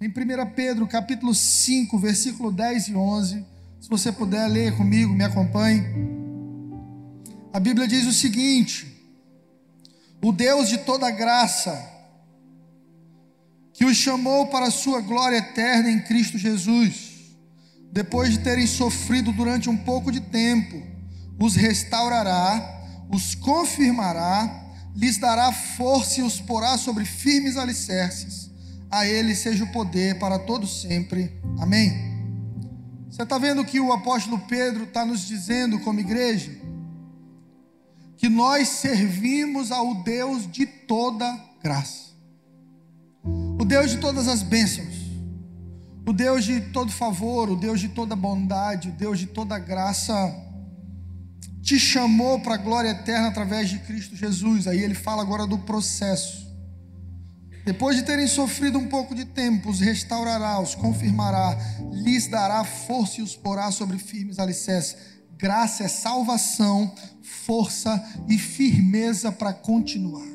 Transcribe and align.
em 0.00 0.08
1 0.08 0.12
Pedro, 0.54 0.86
capítulo 0.86 1.34
5, 1.34 1.98
versículo 1.98 2.52
10 2.52 2.88
e 2.88 2.94
11. 2.94 3.44
Se 3.80 3.88
você 3.88 4.12
puder 4.12 4.46
ler 4.46 4.76
comigo, 4.76 5.12
me 5.12 5.24
acompanhe. 5.24 5.82
A 7.52 7.58
Bíblia 7.58 7.88
diz 7.88 8.06
o 8.06 8.12
seguinte: 8.12 8.86
O 10.22 10.30
Deus 10.30 10.68
de 10.68 10.78
toda 10.78 11.10
graça, 11.10 11.84
que 13.72 13.84
os 13.84 13.96
chamou 13.96 14.46
para 14.46 14.66
a 14.66 14.70
sua 14.70 15.00
glória 15.00 15.38
eterna 15.38 15.90
em 15.90 16.00
Cristo 16.00 16.38
Jesus, 16.38 17.36
depois 17.90 18.30
de 18.30 18.38
terem 18.38 18.68
sofrido 18.68 19.32
durante 19.32 19.68
um 19.68 19.76
pouco 19.76 20.12
de 20.12 20.20
tempo, 20.20 20.80
os 21.40 21.56
restaurará, 21.56 23.06
os 23.10 23.34
confirmará, 23.34 24.64
lhes 24.94 25.18
dará 25.18 25.50
força 25.50 26.20
e 26.20 26.22
os 26.22 26.40
porá 26.40 26.78
sobre 26.78 27.04
firmes 27.04 27.56
alicerces 27.56 28.47
a 28.90 29.06
Ele 29.06 29.34
seja 29.34 29.64
o 29.64 29.72
poder 29.72 30.18
para 30.18 30.38
todos 30.38 30.82
sempre. 30.82 31.40
Amém. 31.58 31.92
Você 33.10 33.22
está 33.22 33.38
vendo 33.38 33.64
que 33.64 33.80
o 33.80 33.92
apóstolo 33.92 34.38
Pedro 34.40 34.84
está 34.84 35.04
nos 35.04 35.26
dizendo, 35.26 35.80
como 35.80 36.00
igreja, 36.00 36.52
que 38.16 38.28
nós 38.28 38.68
servimos 38.68 39.70
ao 39.70 40.02
Deus 40.02 40.50
de 40.50 40.66
toda 40.66 41.38
graça, 41.62 42.08
o 43.24 43.64
Deus 43.64 43.90
de 43.90 43.98
todas 43.98 44.28
as 44.28 44.42
bênçãos, 44.42 44.94
o 46.06 46.12
Deus 46.12 46.44
de 46.44 46.60
todo 46.72 46.90
favor, 46.90 47.50
o 47.50 47.56
Deus 47.56 47.80
de 47.80 47.88
toda 47.88 48.16
bondade, 48.16 48.88
o 48.88 48.92
Deus 48.92 49.18
de 49.18 49.26
toda 49.26 49.58
graça, 49.58 50.14
te 51.62 51.78
chamou 51.78 52.40
para 52.40 52.54
a 52.54 52.58
glória 52.58 52.88
eterna 52.88 53.28
através 53.28 53.68
de 53.68 53.78
Cristo 53.80 54.16
Jesus. 54.16 54.66
Aí 54.66 54.82
ele 54.82 54.94
fala 54.94 55.22
agora 55.22 55.46
do 55.46 55.58
processo. 55.58 56.47
Depois 57.68 57.96
de 57.96 58.02
terem 58.02 58.26
sofrido 58.26 58.78
um 58.78 58.88
pouco 58.88 59.14
de 59.14 59.26
tempo, 59.26 59.68
os 59.68 59.78
restaurará, 59.78 60.58
os 60.58 60.74
confirmará, 60.74 61.54
lhes 61.92 62.26
dará 62.26 62.64
força 62.64 63.20
e 63.20 63.22
os 63.22 63.36
porá 63.36 63.70
sobre 63.70 63.98
firmes 63.98 64.38
alicerces. 64.38 64.96
Graça 65.36 65.84
é 65.84 65.88
salvação, 65.88 66.90
força 67.20 68.02
e 68.26 68.38
firmeza 68.38 69.30
para 69.30 69.52
continuar. 69.52 70.26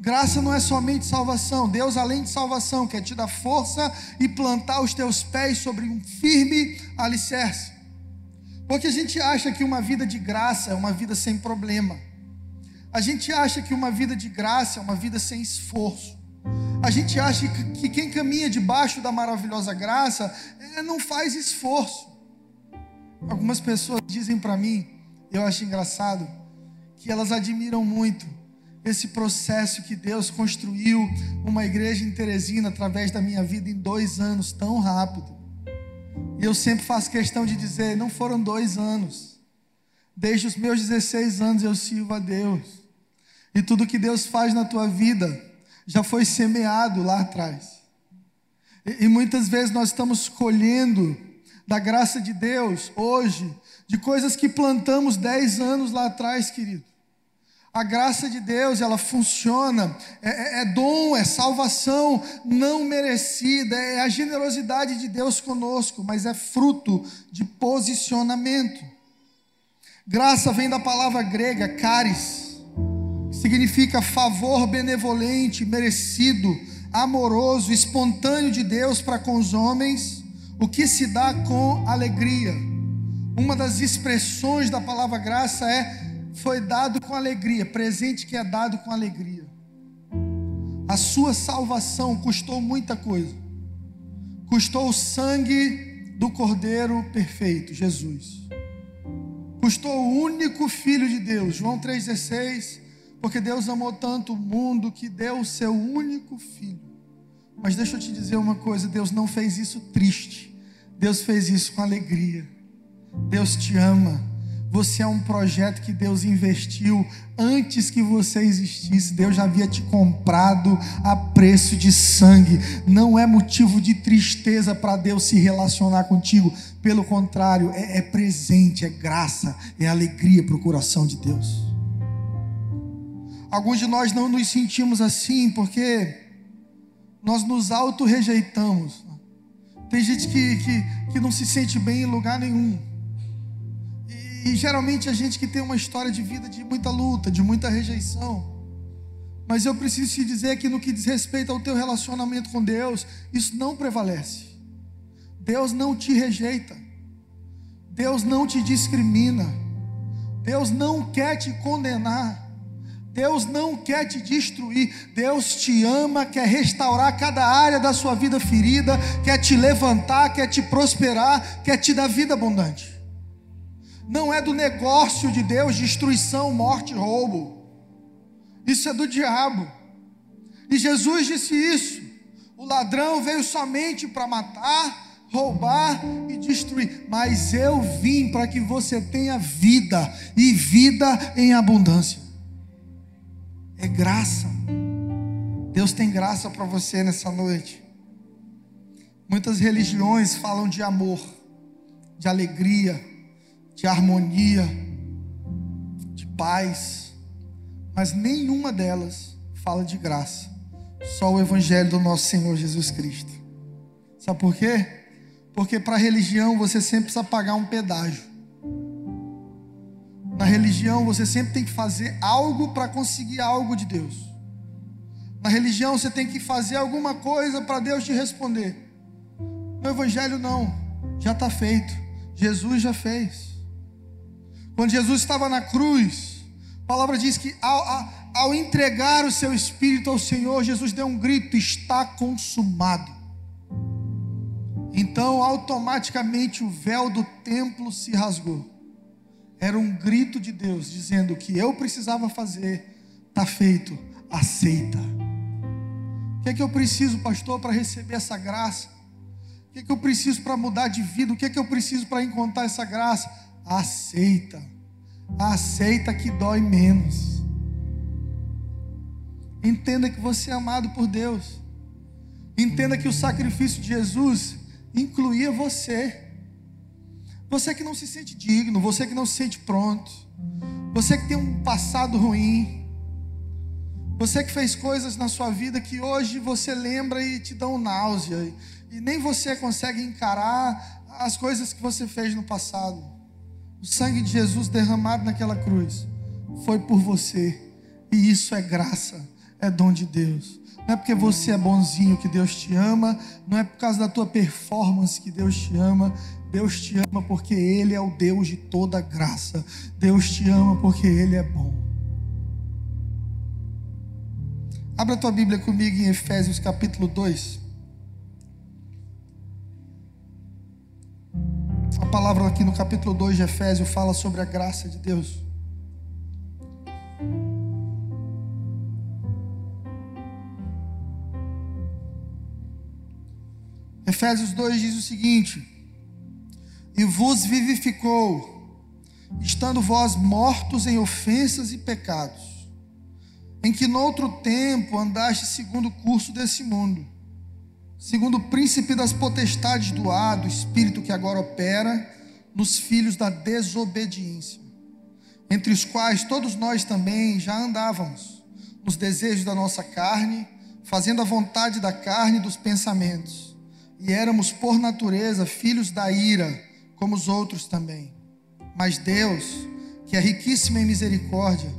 Graça 0.00 0.40
não 0.40 0.54
é 0.54 0.60
somente 0.60 1.04
salvação, 1.04 1.68
Deus, 1.68 1.98
além 1.98 2.22
de 2.22 2.30
salvação, 2.30 2.86
quer 2.86 3.02
te 3.02 3.14
dar 3.14 3.28
força 3.28 3.92
e 4.18 4.26
plantar 4.26 4.80
os 4.80 4.94
teus 4.94 5.22
pés 5.22 5.58
sobre 5.58 5.84
um 5.84 6.00
firme 6.00 6.80
alicerce. 6.96 7.70
Porque 8.66 8.86
a 8.86 8.90
gente 8.90 9.20
acha 9.20 9.52
que 9.52 9.62
uma 9.62 9.82
vida 9.82 10.06
de 10.06 10.18
graça 10.18 10.70
é 10.70 10.74
uma 10.74 10.90
vida 10.90 11.14
sem 11.14 11.36
problema. 11.36 11.98
A 12.92 13.00
gente 13.00 13.32
acha 13.32 13.62
que 13.62 13.72
uma 13.72 13.90
vida 13.90 14.16
de 14.16 14.28
graça 14.28 14.80
é 14.80 14.82
uma 14.82 14.96
vida 14.96 15.18
sem 15.18 15.40
esforço. 15.40 16.18
A 16.82 16.90
gente 16.90 17.20
acha 17.20 17.46
que 17.48 17.88
quem 17.88 18.10
caminha 18.10 18.50
debaixo 18.50 19.00
da 19.00 19.12
maravilhosa 19.12 19.72
graça 19.74 20.34
é, 20.76 20.82
não 20.82 20.98
faz 20.98 21.34
esforço. 21.34 22.08
Algumas 23.28 23.60
pessoas 23.60 24.00
dizem 24.06 24.38
para 24.38 24.56
mim, 24.56 24.86
eu 25.30 25.44
acho 25.44 25.62
engraçado, 25.62 26.26
que 26.96 27.12
elas 27.12 27.30
admiram 27.30 27.84
muito 27.84 28.26
esse 28.84 29.08
processo 29.08 29.82
que 29.82 29.94
Deus 29.94 30.30
construiu 30.30 31.06
uma 31.44 31.64
igreja 31.64 32.02
em 32.02 32.10
Teresina 32.10 32.70
através 32.70 33.10
da 33.10 33.20
minha 33.20 33.42
vida 33.44 33.68
em 33.68 33.74
dois 33.74 34.18
anos, 34.18 34.52
tão 34.52 34.80
rápido. 34.80 35.38
E 36.40 36.44
eu 36.44 36.54
sempre 36.54 36.84
faço 36.84 37.10
questão 37.10 37.44
de 37.44 37.54
dizer: 37.54 37.96
não 37.96 38.08
foram 38.08 38.40
dois 38.40 38.78
anos. 38.78 39.38
Desde 40.16 40.46
os 40.46 40.56
meus 40.56 40.80
16 40.80 41.40
anos 41.40 41.62
eu 41.62 41.74
sirvo 41.74 42.14
a 42.14 42.18
Deus. 42.18 42.79
E 43.54 43.62
tudo 43.62 43.86
que 43.86 43.98
Deus 43.98 44.26
faz 44.26 44.54
na 44.54 44.64
tua 44.64 44.86
vida 44.86 45.50
já 45.86 46.02
foi 46.02 46.24
semeado 46.24 47.02
lá 47.02 47.20
atrás. 47.20 47.80
E, 48.86 49.04
e 49.04 49.08
muitas 49.08 49.48
vezes 49.48 49.70
nós 49.70 49.88
estamos 49.88 50.28
colhendo 50.28 51.16
da 51.66 51.78
graça 51.78 52.20
de 52.20 52.32
Deus 52.32 52.90
hoje, 52.96 53.54
de 53.86 53.98
coisas 53.98 54.34
que 54.34 54.48
plantamos 54.48 55.16
dez 55.16 55.60
anos 55.60 55.92
lá 55.92 56.06
atrás, 56.06 56.50
querido. 56.50 56.84
A 57.72 57.84
graça 57.84 58.28
de 58.28 58.40
Deus, 58.40 58.80
ela 58.80 58.98
funciona, 58.98 59.96
é, 60.20 60.30
é, 60.30 60.62
é, 60.62 60.64
dom, 60.64 61.16
é 61.16 61.22
salvação 61.22 62.20
não 62.44 62.84
merecida, 62.84 63.76
é 63.76 64.00
a 64.00 64.08
generosidade 64.08 64.98
de 64.98 65.06
Deus 65.06 65.40
conosco, 65.40 66.02
mas 66.02 66.26
é 66.26 66.34
fruto 66.34 67.04
de 67.30 67.44
posicionamento. 67.44 68.84
Graça 70.04 70.52
vem 70.52 70.68
da 70.68 70.80
palavra 70.80 71.22
grega, 71.22 71.68
caris, 71.68 72.49
significa 73.30 74.02
favor 74.02 74.66
benevolente, 74.66 75.64
merecido, 75.64 76.58
amoroso, 76.92 77.72
espontâneo 77.72 78.50
de 78.50 78.64
Deus 78.64 79.00
para 79.00 79.18
com 79.18 79.36
os 79.36 79.54
homens, 79.54 80.24
o 80.58 80.68
que 80.68 80.86
se 80.86 81.06
dá 81.06 81.32
com 81.32 81.88
alegria. 81.88 82.52
Uma 83.36 83.54
das 83.54 83.80
expressões 83.80 84.68
da 84.68 84.80
palavra 84.80 85.18
graça 85.18 85.70
é 85.70 86.00
foi 86.34 86.60
dado 86.60 87.00
com 87.00 87.14
alegria, 87.14 87.64
presente 87.64 88.26
que 88.26 88.36
é 88.36 88.44
dado 88.44 88.78
com 88.78 88.90
alegria. 88.90 89.48
A 90.88 90.96
sua 90.96 91.32
salvação 91.32 92.16
custou 92.16 92.60
muita 92.60 92.96
coisa. 92.96 93.34
Custou 94.48 94.88
o 94.88 94.92
sangue 94.92 96.14
do 96.18 96.30
Cordeiro 96.30 97.04
perfeito, 97.12 97.72
Jesus. 97.72 98.48
Custou 99.60 99.92
o 99.92 100.22
único 100.22 100.68
filho 100.68 101.08
de 101.08 101.20
Deus, 101.20 101.54
João 101.54 101.78
3:16 101.78 102.89
porque 103.20 103.40
Deus 103.40 103.68
amou 103.68 103.92
tanto 103.92 104.32
o 104.32 104.36
mundo 104.36 104.90
que 104.90 105.08
deu 105.08 105.40
o 105.40 105.44
seu 105.44 105.72
único 105.72 106.38
filho. 106.38 106.80
Mas 107.62 107.76
deixa 107.76 107.96
eu 107.96 108.00
te 108.00 108.12
dizer 108.12 108.36
uma 108.36 108.54
coisa: 108.54 108.88
Deus 108.88 109.10
não 109.10 109.26
fez 109.26 109.58
isso 109.58 109.80
triste, 109.92 110.56
Deus 110.98 111.20
fez 111.20 111.48
isso 111.48 111.72
com 111.72 111.82
alegria. 111.82 112.48
Deus 113.28 113.56
te 113.56 113.76
ama. 113.76 114.28
Você 114.72 115.02
é 115.02 115.06
um 115.06 115.18
projeto 115.18 115.82
que 115.82 115.92
Deus 115.92 116.22
investiu 116.22 117.04
antes 117.36 117.90
que 117.90 118.00
você 118.00 118.38
existisse. 118.38 119.12
Deus 119.12 119.34
já 119.34 119.42
havia 119.42 119.66
te 119.66 119.82
comprado 119.82 120.78
a 121.02 121.16
preço 121.16 121.76
de 121.76 121.90
sangue. 121.90 122.60
Não 122.86 123.18
é 123.18 123.26
motivo 123.26 123.80
de 123.80 123.94
tristeza 123.94 124.72
para 124.72 124.96
Deus 124.96 125.24
se 125.24 125.40
relacionar 125.40 126.04
contigo. 126.04 126.54
Pelo 126.80 127.02
contrário, 127.02 127.72
é, 127.72 127.98
é 127.98 128.02
presente, 128.02 128.84
é 128.84 128.88
graça, 128.88 129.56
é 129.78 129.88
alegria 129.88 130.44
para 130.44 130.54
o 130.54 130.60
coração 130.60 131.04
de 131.04 131.16
Deus. 131.16 131.69
Alguns 133.50 133.78
de 133.78 133.86
nós 133.86 134.12
não 134.12 134.28
nos 134.28 134.48
sentimos 134.48 135.00
assim 135.00 135.50
porque 135.50 136.16
nós 137.22 137.42
nos 137.42 137.70
auto-rejeitamos. 137.70 139.04
Tem 139.90 140.02
gente 140.02 140.28
que, 140.28 140.56
que, 140.58 141.12
que 141.12 141.20
não 141.20 141.32
se 141.32 141.44
sente 141.44 141.78
bem 141.78 142.02
em 142.02 142.06
lugar 142.06 142.38
nenhum. 142.38 142.78
E, 144.08 144.50
e 144.50 144.56
geralmente 144.56 145.08
a 145.08 145.12
gente 145.12 145.38
que 145.38 145.48
tem 145.48 145.60
uma 145.60 145.74
história 145.74 146.12
de 146.12 146.22
vida 146.22 146.48
de 146.48 146.62
muita 146.62 146.90
luta, 146.90 147.30
de 147.30 147.42
muita 147.42 147.68
rejeição. 147.68 148.48
Mas 149.48 149.66
eu 149.66 149.74
preciso 149.74 150.14
te 150.14 150.24
dizer 150.24 150.56
que 150.58 150.68
no 150.68 150.78
que 150.78 150.92
diz 150.92 151.04
respeito 151.06 151.50
ao 151.50 151.58
teu 151.58 151.74
relacionamento 151.74 152.50
com 152.50 152.62
Deus, 152.62 153.04
isso 153.32 153.56
não 153.56 153.76
prevalece. 153.76 154.44
Deus 155.40 155.72
não 155.72 155.96
te 155.96 156.12
rejeita. 156.12 156.76
Deus 157.90 158.22
não 158.22 158.46
te 158.46 158.62
discrimina. 158.62 159.52
Deus 160.44 160.70
não 160.70 161.10
quer 161.10 161.34
te 161.34 161.52
condenar. 161.54 162.49
Deus 163.12 163.44
não 163.44 163.76
quer 163.76 164.04
te 164.06 164.20
destruir, 164.20 165.10
Deus 165.14 165.56
te 165.56 165.82
ama, 165.84 166.24
quer 166.24 166.46
restaurar 166.46 167.18
cada 167.18 167.44
área 167.44 167.80
da 167.80 167.92
sua 167.92 168.14
vida 168.14 168.38
ferida, 168.38 168.96
quer 169.24 169.38
te 169.38 169.56
levantar, 169.56 170.32
quer 170.32 170.46
te 170.46 170.62
prosperar, 170.62 171.62
quer 171.64 171.76
te 171.76 171.92
dar 171.92 172.08
vida 172.08 172.34
abundante. 172.34 172.88
Não 174.08 174.32
é 174.32 174.40
do 174.40 174.54
negócio 174.54 175.30
de 175.32 175.42
Deus 175.42 175.76
destruição, 175.76 176.52
morte, 176.52 176.94
roubo. 176.94 177.64
Isso 178.64 178.88
é 178.88 178.94
do 178.94 179.08
diabo. 179.08 179.68
E 180.70 180.78
Jesus 180.78 181.26
disse 181.26 181.54
isso. 181.54 182.00
O 182.56 182.64
ladrão 182.64 183.22
veio 183.22 183.42
somente 183.42 184.06
para 184.06 184.26
matar, 184.28 185.26
roubar 185.32 186.00
e 186.28 186.36
destruir, 186.36 187.06
mas 187.08 187.52
eu 187.54 187.80
vim 188.00 188.30
para 188.30 188.46
que 188.46 188.60
você 188.60 189.00
tenha 189.00 189.38
vida 189.38 190.12
e 190.36 190.52
vida 190.52 191.32
em 191.36 191.54
abundância. 191.54 192.29
É 193.80 193.88
graça. 193.88 194.46
Deus 195.72 195.92
tem 195.92 196.10
graça 196.10 196.50
para 196.50 196.64
você 196.64 197.02
nessa 197.02 197.30
noite. 197.30 197.82
Muitas 199.28 199.58
religiões 199.58 200.34
falam 200.34 200.68
de 200.68 200.82
amor, 200.82 201.20
de 202.18 202.28
alegria, 202.28 203.00
de 203.74 203.86
harmonia, 203.86 204.68
de 206.14 206.26
paz, 206.26 207.12
mas 207.94 208.12
nenhuma 208.12 208.72
delas 208.72 209.36
fala 209.54 209.84
de 209.84 209.96
graça. 209.96 210.50
Só 211.18 211.32
o 211.32 211.40
Evangelho 211.40 211.90
do 211.90 212.00
nosso 212.00 212.26
Senhor 212.26 212.56
Jesus 212.56 212.90
Cristo. 212.90 213.32
Sabe 214.18 214.38
por 214.38 214.54
quê? 214.54 214.86
Porque 215.54 215.80
para 215.80 215.94
a 215.94 215.98
religião 215.98 216.58
você 216.58 216.80
sempre 216.80 217.04
precisa 217.04 217.24
pagar 217.24 217.54
um 217.54 217.64
pedágio. 217.64 218.29
Na 220.40 220.46
religião, 220.46 221.04
você 221.04 221.26
sempre 221.26 221.52
tem 221.52 221.64
que 221.66 221.70
fazer 221.70 222.16
algo 222.18 222.68
para 222.68 222.88
conseguir 222.88 223.42
algo 223.42 223.76
de 223.76 223.84
Deus. 223.84 224.14
Na 225.42 225.50
religião 225.50 225.98
você 225.98 226.10
tem 226.10 226.26
que 226.26 226.40
fazer 226.40 226.76
alguma 226.76 227.16
coisa 227.16 227.60
para 227.60 227.78
Deus 227.78 228.04
te 228.04 228.12
responder. 228.14 228.74
No 229.38 229.90
Evangelho 229.90 230.38
não, 230.38 230.74
já 231.18 231.32
está 231.32 231.50
feito. 231.50 231.92
Jesus 232.34 232.80
já 232.80 232.94
fez. 232.94 233.50
Quando 234.74 234.92
Jesus 234.92 235.20
estava 235.20 235.46
na 235.46 235.60
cruz, 235.60 236.42
a 236.84 236.86
palavra 236.86 237.18
diz 237.18 237.36
que 237.36 237.54
ao, 237.60 238.08
ao 238.34 238.54
entregar 238.54 239.26
o 239.26 239.30
seu 239.30 239.52
espírito 239.52 240.08
ao 240.08 240.18
Senhor, 240.18 240.64
Jesus 240.64 240.90
deu 240.90 241.06
um 241.06 241.18
grito: 241.18 241.54
está 241.54 242.02
consumado. 242.02 243.12
Então, 244.94 245.42
automaticamente, 245.42 246.64
o 246.64 246.70
véu 246.70 247.10
do 247.10 247.24
templo 247.44 247.92
se 247.92 248.12
rasgou. 248.12 248.79
Era 249.60 249.78
um 249.78 249.94
grito 249.94 250.40
de 250.40 250.50
Deus 250.50 250.90
dizendo: 250.90 251.36
que 251.36 251.56
eu 251.56 251.74
precisava 251.74 252.28
fazer 252.28 252.96
está 253.28 253.44
feito, 253.44 253.96
aceita. 254.30 254.98
O 256.38 256.42
que 256.42 256.48
é 256.48 256.54
que 256.54 256.62
eu 256.62 256.70
preciso, 256.70 257.18
pastor, 257.18 257.60
para 257.60 257.70
receber 257.70 258.14
essa 258.14 258.38
graça? 258.38 258.88
O 259.68 259.72
que 259.72 259.80
é 259.80 259.82
que 259.82 259.92
eu 259.92 259.98
preciso 259.98 260.42
para 260.42 260.56
mudar 260.56 260.88
de 260.88 261.02
vida? 261.02 261.32
O 261.32 261.36
que 261.36 261.44
é 261.44 261.50
que 261.50 261.58
eu 261.58 261.66
preciso 261.66 262.06
para 262.06 262.24
encontrar 262.24 262.64
essa 262.64 262.84
graça? 262.84 263.30
Aceita. 263.64 264.60
Aceita 265.38 266.12
que 266.14 266.30
dói 266.30 266.60
menos. 266.60 267.42
Entenda 269.62 270.08
que 270.08 270.20
você 270.20 270.50
é 270.50 270.54
amado 270.54 270.90
por 270.90 271.06
Deus. 271.06 271.60
Entenda 272.56 272.96
que 272.96 273.06
o 273.06 273.12
sacrifício 273.12 273.80
de 273.80 273.88
Jesus 273.88 274.56
incluía 274.94 275.52
você. 275.52 276.29
Você 277.50 277.74
que 277.74 277.82
não 277.82 277.94
se 277.94 278.06
sente 278.06 278.36
digno, 278.36 278.80
você 278.80 279.04
que 279.04 279.12
não 279.12 279.26
se 279.26 279.34
sente 279.34 279.58
pronto, 279.58 280.08
você 280.94 281.18
que 281.18 281.26
tem 281.26 281.36
um 281.36 281.64
passado 281.64 282.16
ruim, 282.16 282.88
você 284.16 284.44
que 284.44 284.52
fez 284.52 284.76
coisas 284.76 285.16
na 285.16 285.28
sua 285.28 285.50
vida 285.50 285.80
que 285.80 286.00
hoje 286.00 286.38
você 286.38 286.72
lembra 286.72 287.20
e 287.20 287.40
te 287.40 287.52
dão 287.52 287.76
náusea, 287.76 288.54
e 288.88 289.00
nem 289.00 289.18
você 289.18 289.56
consegue 289.56 290.00
encarar 290.00 291.02
as 291.18 291.36
coisas 291.36 291.72
que 291.72 291.82
você 291.82 292.06
fez 292.06 292.36
no 292.36 292.44
passado. 292.44 293.02
O 293.82 293.86
sangue 293.86 294.22
de 294.22 294.30
Jesus 294.30 294.68
derramado 294.68 295.24
naquela 295.24 295.56
cruz 295.56 296.06
foi 296.64 296.78
por 296.78 297.00
você, 297.00 297.60
e 298.12 298.30
isso 298.30 298.54
é 298.54 298.62
graça, 298.62 299.28
é 299.58 299.68
dom 299.68 299.92
de 299.92 300.06
Deus. 300.06 300.60
Não 300.86 300.94
é 300.94 300.96
porque 300.96 301.14
você 301.16 301.50
é 301.50 301.58
bonzinho 301.58 302.16
que 302.16 302.28
Deus 302.28 302.54
te 302.54 302.76
ama, 302.76 303.18
não 303.46 303.58
é 303.58 303.64
por 303.64 303.76
causa 303.76 303.98
da 303.98 304.08
tua 304.08 304.26
performance 304.26 305.20
que 305.20 305.30
Deus 305.32 305.56
te 305.56 305.76
ama. 305.76 306.14
Deus 306.50 306.80
te 306.80 306.98
ama 306.98 307.22
porque 307.22 307.54
Ele 307.54 307.94
é 307.94 308.00
o 308.00 308.10
Deus 308.10 308.48
de 308.48 308.56
toda 308.56 309.00
graça. 309.00 309.64
Deus 309.98 310.30
te 310.30 310.48
ama 310.50 310.76
porque 310.80 311.06
Ele 311.06 311.36
é 311.36 311.42
bom. 311.42 311.72
Abra 314.98 315.16
tua 315.16 315.30
Bíblia 315.30 315.58
comigo 315.58 315.96
em 315.96 316.08
Efésios 316.08 316.58
capítulo 316.58 317.06
2. 317.08 317.60
A 322.00 322.06
palavra 322.06 322.46
aqui 322.48 322.64
no 322.64 322.72
capítulo 322.72 323.14
2 323.14 323.36
de 323.36 323.42
Efésios 323.42 323.88
fala 323.88 324.12
sobre 324.12 324.40
a 324.40 324.44
graça 324.44 324.88
de 324.88 324.98
Deus. 324.98 325.38
Efésios 334.06 334.52
2 334.52 334.80
diz 334.80 334.98
o 334.98 335.02
seguinte: 335.02 335.79
E 336.96 337.04
vos 337.04 337.44
vivificou, 337.44 338.88
estando 339.40 339.80
vós 339.80 340.16
mortos 340.16 340.86
em 340.86 340.98
ofensas 340.98 341.72
e 341.72 341.78
pecados 341.78 342.50
em 343.62 343.72
que 343.72 343.86
noutro 343.86 344.28
tempo 344.42 344.98
andaste 344.98 345.46
segundo 345.46 345.88
o 345.88 345.90
curso 345.90 346.32
desse 346.32 346.62
mundo, 346.62 347.06
segundo 347.98 348.38
o 348.38 348.44
príncipe 348.44 348.94
das 348.94 349.12
potestades 349.12 349.90
do 349.90 350.10
ar, 350.10 350.38
do 350.38 350.48
espírito 350.48 351.02
que 351.02 351.12
agora 351.12 351.40
opera 351.40 352.08
nos 352.54 352.78
filhos 352.78 353.16
da 353.16 353.28
desobediência, 353.28 354.60
entre 355.50 355.72
os 355.72 355.84
quais 355.84 356.24
todos 356.24 356.54
nós 356.54 356.84
também 356.84 357.38
já 357.38 357.56
andávamos, 357.56 358.42
nos 358.82 358.96
desejos 358.96 359.44
da 359.44 359.54
nossa 359.54 359.84
carne, 359.84 360.48
fazendo 360.82 361.20
a 361.20 361.24
vontade 361.24 361.80
da 361.80 361.92
carne 361.92 362.38
e 362.38 362.42
dos 362.42 362.56
pensamentos, 362.56 363.54
e 363.98 364.10
éramos 364.10 364.50
por 364.50 364.78
natureza 364.78 365.44
filhos 365.44 365.90
da 365.90 366.10
ira, 366.10 366.64
como 367.00 367.16
os 367.16 367.26
outros 367.26 367.64
também. 367.66 368.14
Mas 368.76 368.98
Deus, 368.98 369.44
que 370.06 370.16
é 370.16 370.20
riquíssimo 370.20 370.78
em 370.78 370.84
misericórdia, 370.84 371.74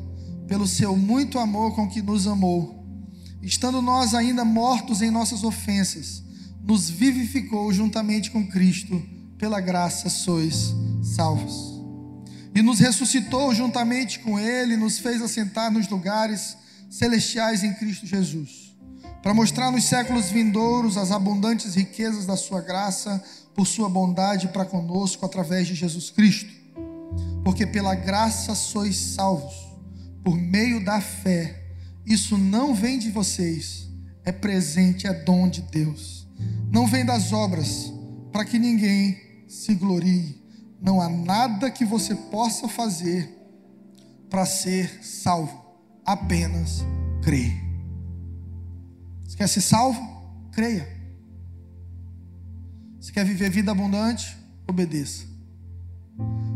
pelo 0.47 0.67
seu 0.67 0.97
muito 0.97 1.37
amor 1.37 1.75
com 1.75 1.87
que 1.87 2.01
nos 2.01 2.25
amou, 2.25 2.83
estando 3.41 3.81
nós 3.81 4.15
ainda 4.15 4.43
mortos 4.43 5.01
em 5.01 5.11
nossas 5.11 5.43
ofensas, 5.43 6.23
nos 6.63 6.89
vivificou 6.89 7.71
juntamente 7.71 8.31
com 8.31 8.45
Cristo, 8.47 9.01
pela 9.37 9.61
graça 9.61 10.09
sois 10.09 10.73
salvos. 11.01 11.79
E 12.53 12.61
nos 12.61 12.79
ressuscitou 12.79 13.53
juntamente 13.53 14.19
com 14.19 14.39
Ele, 14.39 14.75
nos 14.75 14.99
fez 14.99 15.21
assentar 15.21 15.71
nos 15.71 15.87
lugares 15.87 16.57
celestiais 16.89 17.63
em 17.63 17.73
Cristo 17.73 18.05
Jesus, 18.05 18.75
para 19.23 19.33
mostrar 19.33 19.71
nos 19.71 19.85
séculos 19.85 20.29
vindouros 20.29 20.97
as 20.97 21.11
abundantes 21.11 21.75
riquezas 21.75 22.25
da 22.25 22.35
Sua 22.35 22.59
graça, 22.59 23.23
por 23.53 23.67
Sua 23.67 23.89
bondade 23.89 24.47
para 24.49 24.65
conosco 24.65 25.25
através 25.25 25.67
de 25.67 25.75
Jesus 25.75 26.09
Cristo. 26.09 26.51
Porque 27.43 27.65
pela 27.65 27.95
graça 27.95 28.55
sois 28.55 28.95
salvos 28.95 29.53
por 30.23 30.35
meio 30.35 30.83
da 30.83 31.01
fé. 31.01 31.73
Isso 32.05 32.37
não 32.37 32.73
vem 32.73 32.97
de 32.97 33.09
vocês, 33.09 33.89
é 34.23 34.31
presente, 34.31 35.07
é 35.07 35.13
dom 35.13 35.49
de 35.49 35.61
Deus. 35.61 36.27
Não 36.71 36.87
vem 36.87 37.05
das 37.05 37.31
obras, 37.33 37.91
para 38.31 38.45
que 38.45 38.57
ninguém 38.57 39.45
se 39.47 39.75
glorie. 39.75 40.41
Não 40.81 40.99
há 40.99 41.09
nada 41.09 41.69
que 41.69 41.85
você 41.85 42.15
possa 42.15 42.67
fazer 42.67 43.29
para 44.29 44.45
ser 44.45 45.03
salvo, 45.03 45.63
apenas. 46.05 46.83
Você 49.23 49.37
quer 49.37 49.47
ser 49.47 49.61
salvo? 49.61 50.01
Creia. 50.51 51.00
Você 53.01 53.11
quer 53.11 53.25
viver 53.25 53.49
vida 53.49 53.71
abundante? 53.71 54.37
Obedeça. 54.67 55.25